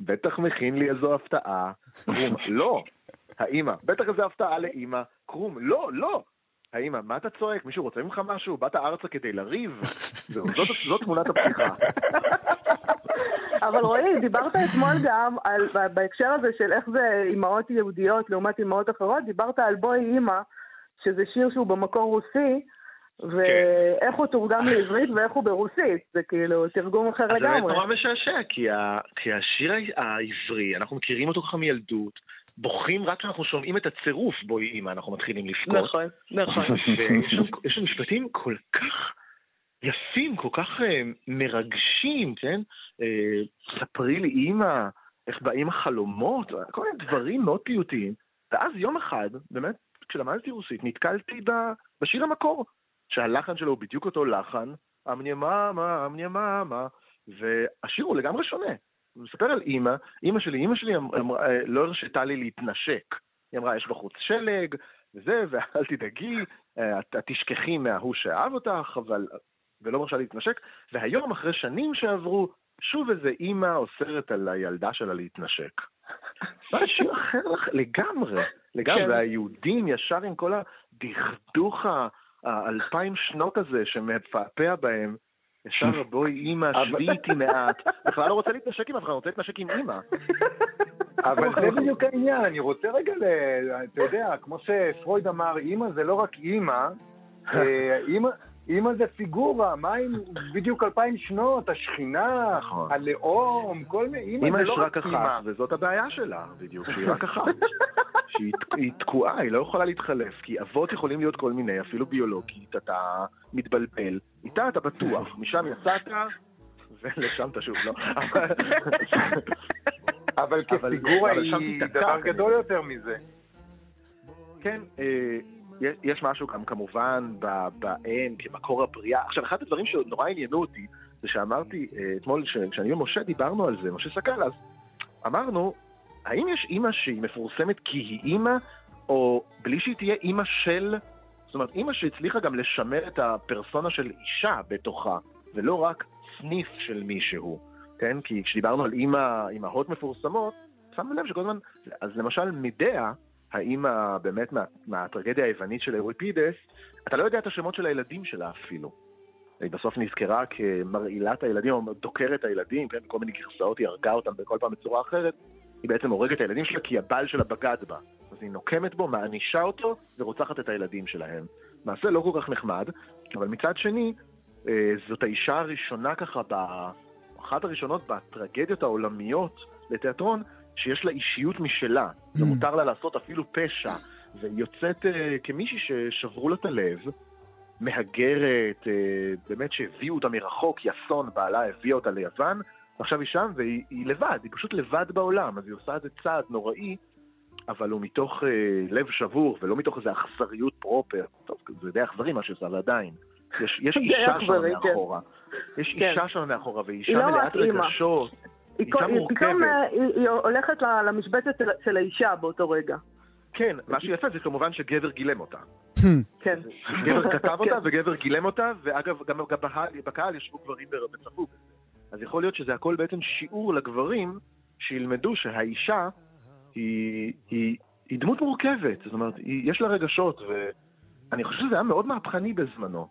בטח 0.00 0.38
מכין 0.38 0.78
לי 0.78 0.90
איזו 0.90 1.14
הפתעה. 1.14 1.72
קרום, 2.04 2.36
לא. 2.48 2.82
האמא. 3.38 3.72
בטח 3.84 4.04
איזו 4.08 4.24
הפתעה 4.24 4.58
לאמא. 4.58 5.02
קרום, 5.26 5.58
לא, 5.60 5.90
לא. 5.92 6.22
האמא, 6.72 7.00
מה 7.04 7.16
אתה 7.16 7.30
צועק? 7.30 7.64
מישהו 7.64 7.84
רוצה 7.84 8.02
ממך 8.02 8.20
משהו? 8.26 8.56
באת 8.56 8.76
ארצה 8.76 9.08
כדי 9.08 9.32
לריב? 9.32 9.80
זאת 10.88 11.00
תמונת 11.00 11.26
הפתיחה. 11.28 11.68
אבל 13.68 13.80
רועי, 13.80 14.20
דיברת 14.20 14.56
אתמול 14.56 14.94
גם 15.02 15.36
על, 15.44 15.68
בהקשר 15.94 16.28
הזה 16.28 16.48
של 16.58 16.72
איך 16.72 16.90
זה 16.92 17.22
אימהות 17.30 17.70
יהודיות 17.70 18.30
לעומת 18.30 18.58
אימהות 18.58 18.90
אחרות, 18.90 19.24
דיברת 19.24 19.58
על 19.58 19.74
בואי 19.74 20.00
אימא, 20.00 20.40
שזה 21.04 21.22
שיר 21.34 21.50
שהוא 21.52 21.66
במקור 21.66 22.10
רוסי, 22.10 22.60
ואיך 23.20 24.14
הוא 24.16 24.26
תורגם 24.26 24.66
לעברית 24.66 25.10
ואיך 25.10 25.32
הוא 25.32 25.44
ברוסית, 25.44 26.02
זה 26.14 26.22
כאילו 26.22 26.68
תרגום 26.68 27.08
אחר 27.08 27.24
לגמרי. 27.24 27.60
זה 27.60 27.72
נורא 27.72 27.86
משעשע, 27.86 28.42
כי, 28.48 28.70
ה, 28.70 28.98
כי 29.16 29.32
השיר 29.32 29.72
העברי, 29.96 30.76
אנחנו 30.76 30.96
מכירים 30.96 31.28
אותו 31.28 31.42
ככה 31.42 31.56
מילדות, 31.56 32.20
בוכים 32.58 33.04
רק 33.04 33.18
כשאנחנו 33.18 33.44
שומעים 33.44 33.76
את 33.76 33.86
הצירוף 33.86 34.34
בואי 34.42 34.66
אימא, 34.66 34.90
אנחנו 34.90 35.12
מתחילים 35.12 35.46
לבכות. 35.46 35.84
נכון, 35.84 36.06
נכון. 36.30 36.64
ויש 36.98 37.74
שם 37.74 37.84
משפטים 37.84 38.28
כל 38.32 38.54
כך... 38.72 39.14
יפים, 39.84 40.36
כל 40.36 40.48
כך 40.52 40.80
uh, 40.80 40.84
מרגשים, 41.28 42.34
כן? 42.34 42.60
Uh, 43.02 43.80
ספרי 43.80 44.20
לי 44.20 44.28
אימא, 44.28 44.88
איך 45.26 45.42
באים 45.42 45.68
החלומות, 45.68 46.52
כל 46.70 46.82
מיני 46.82 47.04
דברים 47.04 47.42
מאוד 47.42 47.60
פיוטיים. 47.64 48.14
ואז 48.52 48.72
יום 48.74 48.96
אחד, 48.96 49.30
באמת, 49.50 49.74
כשלמדתי 50.08 50.50
רוסית, 50.50 50.84
נתקלתי 50.84 51.40
בשיר 52.02 52.24
המקור, 52.24 52.64
שהלחן 53.08 53.56
שלו 53.56 53.70
הוא 53.70 53.78
בדיוק 53.78 54.04
אותו 54.04 54.24
לחן, 54.24 54.72
אמניה 55.12 55.34
מאמה, 55.34 56.06
אמניה 56.06 56.28
מאמה, 56.28 56.86
והשיר 57.28 58.04
הוא 58.04 58.16
לגמרי 58.16 58.44
שונה. 58.44 58.74
הוא 59.14 59.24
מספר 59.24 59.44
על 59.44 59.60
אימא, 59.62 59.94
אימא 60.22 60.40
שלי, 60.40 60.58
אימא 60.58 60.74
שלי 60.74 60.96
אמ, 60.96 61.14
אמ, 61.14 61.30
אה, 61.30 61.64
לא 61.66 61.84
הרשתה 61.84 62.24
לי 62.24 62.36
להתנשק. 62.36 63.14
היא 63.52 63.60
אמרה, 63.60 63.76
יש 63.76 63.86
בחוץ 63.88 64.12
שלג, 64.18 64.74
וזה, 65.14 65.44
ואל 65.50 65.84
תדאגי, 65.88 66.36
את 66.78 67.16
תשכחי 67.26 67.78
מההוא 67.78 68.14
שאהב 68.14 68.52
אותך, 68.52 68.96
אבל 68.96 69.26
ולא 69.84 69.98
מרשה 69.98 70.16
להתנשק, 70.16 70.60
והיום, 70.92 71.30
אחרי 71.30 71.52
שנים 71.52 71.94
שעברו, 71.94 72.48
שוב 72.80 73.10
איזה 73.10 73.30
אימא 73.40 73.74
אוסרת 73.76 74.30
על 74.30 74.48
הילדה 74.48 74.92
שלה 74.92 75.14
להתנשק. 75.14 75.80
שיר 76.96 77.12
אחר 77.12 77.38
לגמרי, 77.72 78.42
לגמרי, 78.74 79.04
כן. 79.04 79.10
והיהודים 79.10 79.88
ישר 79.88 80.22
עם 80.22 80.34
כל 80.34 80.52
הדכדוך 80.54 81.86
האלפיים 82.44 83.16
שנות 83.16 83.58
הזה 83.58 83.86
שמפעפע 83.86 84.74
בהם, 84.76 85.16
ישר 85.66 86.02
בואי 86.10 86.32
אימא, 86.32 86.70
שבי 86.84 87.10
איתי 87.10 87.32
מעט, 87.32 87.82
בכלל 88.06 88.28
לא 88.28 88.34
רוצה 88.34 88.52
להתנשק 88.52 88.90
עם 88.90 88.96
אף 88.96 89.02
אחד, 89.02 89.12
רוצה 89.12 89.28
להתנשק 89.30 89.58
עם 89.58 89.70
אימא. 89.70 89.98
אבל 91.30 91.48
זה 91.54 91.70
בדיוק 91.70 92.04
העניין, 92.04 92.44
אני 92.44 92.60
רוצה 92.60 92.88
רגע, 92.90 93.12
אתה 93.84 94.02
יודע, 94.02 94.36
כמו 94.40 94.58
שפרויד 94.58 95.28
אמר, 95.28 95.56
אימא 95.58 95.90
זה 95.90 96.04
לא 96.04 96.14
רק 96.14 96.38
אימא, 96.38 96.88
אה, 97.54 97.98
אימא 98.68 98.92
זה 98.94 99.06
פיגורה, 99.06 99.76
מה 99.76 99.94
עם 99.94 100.12
בדיוק 100.54 100.82
אלפיים 100.82 101.16
שנות, 101.16 101.68
השכינה, 101.68 102.58
נכון. 102.58 102.92
הלאום, 102.92 103.84
כל 103.84 104.08
מיני, 104.08 104.46
אימא 104.46 104.58
זה 104.58 104.64
לא 104.64 104.74
רק 104.78 104.96
אחת, 104.96 105.06
אימא. 105.06 105.40
וזאת 105.44 105.72
הבעיה 105.72 106.10
שלה, 106.10 106.46
בדיוק, 106.58 106.90
שהיא 106.90 107.10
רק 107.10 107.24
אחת. 107.24 107.42
שהיא 108.28 108.92
תקועה, 108.98 109.40
היא 109.40 109.52
לא 109.52 109.62
יכולה 109.62 109.84
להתחלף, 109.84 110.34
כי 110.42 110.60
אבות 110.60 110.92
יכולים 110.92 111.20
להיות 111.20 111.36
כל 111.36 111.52
מיני, 111.52 111.80
אפילו 111.80 112.06
ביולוגית, 112.06 112.76
אתה 112.76 113.24
מתבלבל, 113.52 114.20
איתה 114.44 114.68
אתה 114.68 114.80
בטוח, 114.80 115.38
משם 115.38 115.64
יצאת, 115.72 116.08
ולשם 117.02 117.48
אתה 117.50 117.62
שוב, 117.62 117.76
לא? 117.84 117.92
אבל 120.42 120.64
כפיגורה 120.64 121.30
היא 121.30 121.80
דבר 121.92 122.20
גדול 122.20 122.52
יותר 122.52 122.82
מזה. 122.82 123.16
כן, 124.60 124.80
אה, 125.82 125.90
יש 126.02 126.22
משהו 126.22 126.46
גם 126.46 126.64
כמובן 126.64 127.34
באם, 127.78 128.34
כמקור 128.38 128.82
הבריאה. 128.82 129.22
עכשיו, 129.26 129.44
אחד 129.44 129.62
הדברים 129.62 129.86
שנורא 129.86 130.28
עניינו 130.28 130.60
אותי, 130.60 130.86
זה 131.22 131.28
שאמרתי 131.28 131.86
אה, 131.96 132.12
אתמול, 132.16 132.44
כשאני 132.70 132.92
ומשה 132.92 133.22
דיברנו 133.22 133.66
על 133.66 133.76
זה, 133.82 133.90
משה 133.90 134.10
סקל, 134.10 134.42
אז 134.42 134.52
אמרנו, 135.26 135.74
האם 136.24 136.48
יש 136.48 136.66
אימא 136.70 136.92
שהיא 136.92 137.22
מפורסמת 137.22 137.80
כי 137.84 137.98
היא 137.98 138.20
אימא, 138.24 138.56
או 139.08 139.44
בלי 139.62 139.80
שהיא 139.80 139.96
תהיה 139.96 140.14
אימא 140.22 140.42
של... 140.44 140.96
זאת 141.46 141.54
אומרת, 141.54 141.70
אימא 141.74 141.92
שהצליחה 141.92 142.40
גם 142.40 142.54
לשמר 142.54 143.08
את 143.08 143.18
הפרסונה 143.18 143.90
של 143.90 144.10
אישה 144.20 144.60
בתוכה, 144.68 145.18
ולא 145.54 145.74
רק 145.74 146.04
סניף 146.38 146.68
של 146.78 147.02
מישהו, 147.02 147.58
כן? 147.98 148.20
כי 148.20 148.42
כשדיברנו 148.44 148.84
על 148.84 148.92
אימא, 148.92 149.48
אימהות 149.48 149.88
מפורסמות, 149.88 150.54
שמנו 150.96 151.14
לב 151.14 151.26
שכל 151.26 151.40
הזמן, 151.40 151.58
אז 152.00 152.10
למשל 152.16 152.50
מדיה, 152.50 153.12
האימא 153.54 154.18
באמת 154.18 154.52
מה, 154.52 154.64
מהטרגדיה 154.86 155.44
היוונית 155.44 155.80
של 155.80 155.96
אוריפידס, 155.96 156.54
אתה 157.08 157.16
לא 157.16 157.24
יודע 157.24 157.38
את 157.38 157.46
השמות 157.46 157.74
של 157.74 157.86
הילדים 157.86 158.24
שלה 158.24 158.50
אפילו. 158.50 158.92
היא 159.60 159.70
בסוף 159.70 159.98
נזכרה 159.98 160.46
כמרעילת 160.46 161.42
הילדים, 161.42 161.74
או 161.74 161.82
דוקרת 162.02 162.44
הילדים, 162.44 162.88
כן, 162.88 162.98
בכל 163.04 163.18
מיני 163.18 163.32
גרסאות 163.32 163.78
היא 163.78 163.88
הרגה 163.88 164.12
אותם 164.12 164.32
בכל 164.38 164.58
פעם 164.60 164.72
בצורה 164.72 165.00
אחרת. 165.00 165.34
היא 165.82 165.88
בעצם 165.88 166.10
הורגת 166.10 166.36
את 166.36 166.40
הילדים 166.40 166.64
שלה 166.64 166.80
כי 166.80 166.98
הבעל 166.98 167.26
שלה 167.26 167.44
בגד 167.44 167.76
בה. 167.88 167.98
אז 168.32 168.38
היא 168.40 168.50
נוקמת 168.50 168.94
בו, 168.94 169.08
מענישה 169.08 169.62
אותו, 169.62 169.96
ורוצחת 170.18 170.60
את 170.60 170.68
הילדים 170.68 171.06
שלהם. 171.06 171.46
מעשה 171.84 172.10
לא 172.10 172.20
כל 172.20 172.40
כך 172.40 172.48
נחמד, 172.48 172.88
אבל 173.34 173.48
מצד 173.48 173.76
שני, 173.76 174.14
אה, 174.68 174.94
זאת 175.08 175.22
האישה 175.22 175.58
הראשונה 175.58 176.14
ככה, 176.14 176.42
אחת 177.40 177.64
הראשונות 177.64 178.02
בטרגדיות 178.06 178.82
העולמיות 178.82 179.60
לתיאטרון, 179.90 180.42
שיש 180.76 181.04
לה 181.04 181.10
אישיות 181.10 181.60
משלה, 181.60 182.08
mm. 182.08 182.42
ומותר 182.42 182.74
לה 182.74 182.84
לעשות 182.84 183.16
אפילו 183.16 183.52
פשע, 183.52 183.94
והיא 184.40 184.52
יוצאת 184.56 185.04
uh, 185.04 185.08
כמישהי 185.44 185.78
ששברו 185.78 186.48
לה 186.48 186.54
את 186.54 186.64
הלב, 186.64 186.98
מהגרת, 187.80 188.82
uh, 188.82 188.88
באמת 189.48 189.72
שהביאו 189.72 190.14
אותה 190.14 190.28
מרחוק, 190.28 190.80
יסון, 190.84 191.30
בעלה 191.34 191.68
הביאה 191.68 191.94
אותה 191.94 192.10
ליוון, 192.10 192.60
ועכשיו 192.98 193.20
היא 193.20 193.28
שם 193.28 193.52
והיא 193.54 194.06
לבד, 194.06 194.38
היא 194.42 194.50
פשוט 194.54 194.74
לבד 194.74 195.06
בעולם, 195.14 195.58
אז 195.58 195.66
היא 195.66 195.74
עושה 195.74 195.94
איזה 195.94 196.08
צעד 196.22 196.44
נוראי, 196.50 196.96
אבל 197.68 197.90
הוא 197.90 198.00
מתוך 198.00 198.42
uh, 198.42 198.46
לב 198.90 199.10
שבור, 199.10 199.58
ולא 199.62 199.76
מתוך 199.76 199.98
איזו 199.98 200.10
אכזריות 200.12 200.74
פרופר. 200.78 201.24
טוב, 201.44 201.56
זה 201.82 201.90
די 201.90 202.04
אכזרי 202.04 202.32
מה 202.32 202.42
שעושה, 202.42 202.66
ועדיין. 202.72 203.14
יש, 203.60 203.80
יש 203.82 203.96
אישה 203.96 204.40
שם 204.40 204.62
כן. 204.62 204.72
מאחורה. 204.72 205.20
יש 205.78 205.94
כן. 205.98 206.10
אישה 206.10 206.28
שם 206.28 206.48
מאחורה, 206.48 206.82
והיא 206.86 206.98
אישה 206.98 207.12
לא 207.12 207.30
מלאת 207.30 207.56
רגשות. 207.56 208.30
היא 208.78 208.92
פתאום 209.28 209.62
אה, 209.62 209.82
היא 210.16 210.28
הולכת 210.28 210.82
למשבצת 211.06 211.54
של 211.84 211.96
האישה 211.96 212.36
באותו 212.36 212.70
רגע. 212.70 212.96
כן, 213.52 213.76
מה 213.88 214.00
שיפה 214.00 214.30
זה 214.30 214.38
כמובן 214.38 214.72
שגבר 214.72 215.10
גילם 215.10 215.40
אותה. 215.40 215.58
כן. 216.40 216.58
גבר 217.04 217.30
כתב 217.30 217.56
אותה 217.60 217.80
כן. 217.80 217.80
וגבר 217.84 218.14
גילם 218.14 218.44
אותה, 218.44 218.72
ואגב, 218.82 219.18
גם 219.26 219.38
בקהל 220.04 220.36
ישבו 220.36 220.58
גברים 220.58 220.88
וצפו 221.14 221.46
אז 222.12 222.22
יכול 222.22 222.42
להיות 222.42 222.54
שזה 222.54 222.74
הכל 222.74 222.96
בעצם 222.96 223.22
שיעור 223.22 223.74
לגברים 223.74 224.38
שילמדו 224.78 225.36
שהאישה 225.36 226.08
היא, 226.74 227.32
היא, 227.50 227.76
היא 228.10 228.18
דמות 228.20 228.40
מורכבת, 228.40 228.98
זאת 229.04 229.12
אומרת, 229.12 229.36
היא, 229.36 229.70
יש 229.70 229.80
לה 229.80 229.88
רגשות, 229.88 230.40
ואני 230.40 231.44
חושב 231.44 231.62
שזה 231.66 231.74
היה 231.74 231.82
מאוד 231.82 232.06
מהפכני 232.06 232.52
בזמנו, 232.52 233.08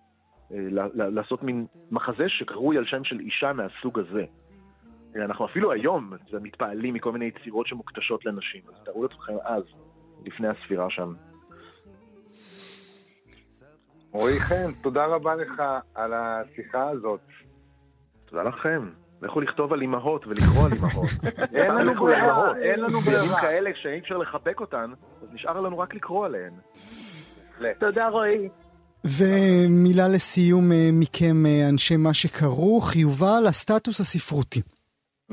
אה, 0.51 0.57
לעשות 0.93 1.43
מין 1.43 1.65
מחזה 1.91 2.29
שקרוי 2.29 2.77
על 2.77 2.85
שם 2.85 3.03
של 3.03 3.19
אישה 3.19 3.53
מהסוג 3.53 3.99
הזה. 3.99 4.25
אנחנו 5.15 5.45
אפילו 5.45 5.71
היום 5.71 6.13
מתפעלים 6.41 6.93
מכל 6.93 7.11
מיני 7.11 7.25
יצירות 7.25 7.67
שמוקדשות 7.67 8.25
לנשים, 8.25 8.61
אז 8.67 8.73
תארו 8.85 9.03
לעצמכם 9.03 9.33
אז, 9.43 9.63
לפני 10.25 10.47
הספירה 10.47 10.89
שם. 10.89 11.13
רועי 14.11 14.39
חן, 14.39 14.71
תודה 14.81 15.05
רבה 15.05 15.35
לך 15.35 15.61
על 15.95 16.13
השיחה 16.13 16.89
הזאת. 16.89 17.21
תודה 18.25 18.43
לכם. 18.43 18.89
לכו 19.21 19.41
לכתוב 19.41 19.73
על 19.73 19.81
אימהות 19.81 20.27
ולקרוא 20.27 20.65
על 20.65 20.73
אימהות. 20.73 21.09
אין 21.55 21.75
לנו 21.75 21.93
ברירה, 21.93 22.57
אין 22.57 22.79
לנו 22.79 22.99
ברירה. 22.99 23.21
בימים 23.21 23.37
כאלה 23.41 23.69
שאי 23.75 23.99
אפשר 23.99 24.17
לחבק 24.17 24.59
אותן, 24.59 24.91
אז 25.21 25.27
נשאר 25.33 25.61
לנו 25.61 25.79
רק 25.79 25.95
לקרוא 25.95 26.25
עליהן. 26.25 26.53
תודה 27.79 28.07
רועי. 28.07 28.49
ומילה 29.05 30.07
לסיום 30.07 30.71
אה, 30.71 30.89
מכם, 30.93 31.45
אה, 31.45 31.69
אנשי 31.69 31.97
מה 31.97 32.13
שכרוך, 32.13 32.95
יובל, 32.95 33.43
הסטטוס 33.47 33.99
הספרותי. 33.99 34.61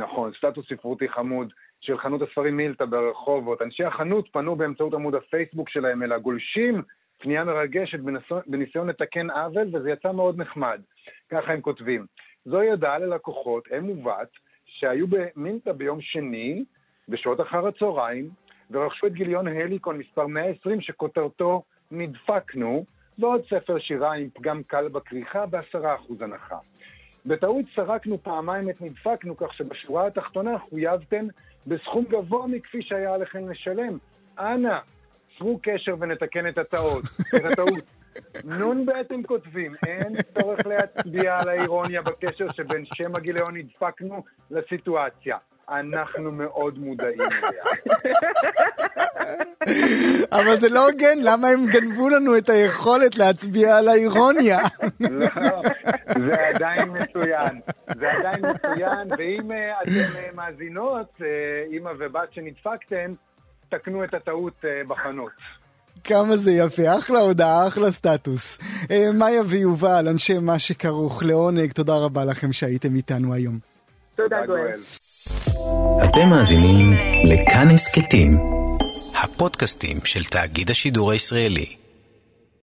נכון, 0.01 0.33
סטטוס 0.39 0.67
ספרותי 0.69 1.09
חמוד 1.09 1.53
של 1.81 1.99
חנות 1.99 2.23
הספרים 2.23 2.57
מילטה 2.57 2.87
ברחובות. 2.87 3.63
אנשי 3.63 3.85
החנות 3.85 4.29
פנו 4.33 4.57
באמצעות 4.57 4.95
עמוד 4.95 5.15
הפייסבוק 5.15 5.69
שלהם 5.69 6.03
אל 6.03 6.13
הגולשים, 6.13 6.83
פנייה 7.19 7.45
מרגשת 7.45 7.99
בניסיון 8.47 8.89
לתקן 8.89 9.31
עוול, 9.31 9.69
וזה 9.73 9.91
יצא 9.91 10.13
מאוד 10.13 10.39
נחמד. 10.39 10.81
ככה 11.31 11.53
הם 11.53 11.61
כותבים. 11.61 12.07
זוהי 12.45 12.71
הודעה 12.71 12.99
ללקוחות, 12.99 13.69
אם 13.79 13.91
ובת, 13.91 14.29
שהיו 14.65 15.07
במינטה 15.07 15.73
ביום 15.73 16.01
שני, 16.01 16.65
בשעות 17.09 17.41
אחר 17.41 17.67
הצהריים, 17.67 18.31
ורכשו 18.71 19.07
את 19.07 19.13
גיליון 19.13 19.49
הליקון 19.49 19.99
מספר 19.99 20.27
120, 20.27 20.81
שכותרתו 20.81 21.63
נדפקנו, 21.91 22.85
ועוד 23.19 23.43
ספר 23.51 23.79
שירה 23.79 24.13
עם 24.13 24.29
פגם 24.35 24.63
קל 24.63 24.89
בכריכה 24.89 25.47
בעשרה 25.47 25.95
אחוז 25.95 26.23
הנחה. 26.23 26.59
בטעות 27.27 27.65
סרקנו 27.75 28.23
פעמיים 28.23 28.71
את 28.71 28.81
נדפקנו, 28.81 29.37
כך 29.37 29.55
שבשורה 29.55 30.07
התחתונה 30.07 30.59
חויבתם 30.59 31.27
בסכום 31.67 32.05
גבוה 32.05 32.47
מכפי 32.47 32.83
שהיה 32.83 33.15
עליכם 33.15 33.51
לשלם. 33.51 33.99
אנא, 34.39 34.79
צרו 35.39 35.59
קשר 35.63 35.95
ונתקן 36.01 36.49
את 36.49 36.59
הטעות. 36.59 37.05
את 37.37 37.45
הטעות. 37.45 37.85
נ"ב 38.45 38.91
הם 39.11 39.23
כותבים, 39.23 39.75
אין 39.87 40.17
צורך 40.39 40.67
להצביע 40.67 41.39
על 41.39 41.49
האירוניה 41.49 42.03
בקשר 42.03 42.53
שבין 42.53 42.85
שם 42.95 43.17
הגיליון 43.17 43.57
נדפקנו 43.57 44.25
לסיטואציה. 44.51 45.37
אנחנו 45.71 46.33
מאוד 46.33 46.79
מודעים 46.79 47.21
אליה. 47.21 47.65
אבל 50.33 50.57
זה 50.57 50.69
לא 50.69 50.89
הוגן, 50.89 51.19
למה 51.19 51.49
הם 51.49 51.67
גנבו 51.67 52.09
לנו 52.09 52.39
את 52.39 52.49
היכולת 52.49 53.19
להצביע 53.19 53.77
על 53.77 53.89
האירוניה? 53.89 54.59
לא, 55.01 55.63
זה 56.27 56.35
עדיין 56.55 56.89
מצוין. 56.89 57.61
זה 57.99 58.13
עדיין 58.13 58.45
מצוין, 58.55 59.09
ואם 59.19 59.53
אה, 59.53 59.83
אתן 59.83 60.17
אה, 60.17 60.29
מאזינות, 60.35 61.09
אה, 61.21 61.27
אימא 61.73 61.91
ובת 61.99 62.33
שנדפקתן, 62.33 63.15
תקנו 63.69 64.05
את 64.05 64.15
הטעות 64.15 64.65
בחנות. 64.89 65.33
כמה 66.05 66.37
זה 66.37 66.53
יפה, 66.53 66.99
אחלה 66.99 67.19
הודעה, 67.19 67.69
אחלה 67.69 67.93
סטטוס. 67.93 68.59
מאיה 69.15 69.43
ויובל, 69.47 70.09
אנשי 70.09 70.39
מה 70.39 70.59
שכרוך, 70.59 71.23
לעונג, 71.23 71.73
תודה 71.73 71.93
רבה 71.97 72.25
לכם 72.25 72.53
שהייתם 72.53 72.95
איתנו 72.95 73.35
היום. 73.35 73.70
תודה 74.23 74.47
גואל. 74.47 74.81
אתם 76.05 76.29
מאזינים 76.29 76.93
לכאן 77.25 77.69
הסכתים, 77.75 78.39
הפודקאסטים 79.23 79.97
של 80.05 80.25
תאגיד 80.25 80.71
השידור 80.71 81.11
הישראלי. 81.11 81.80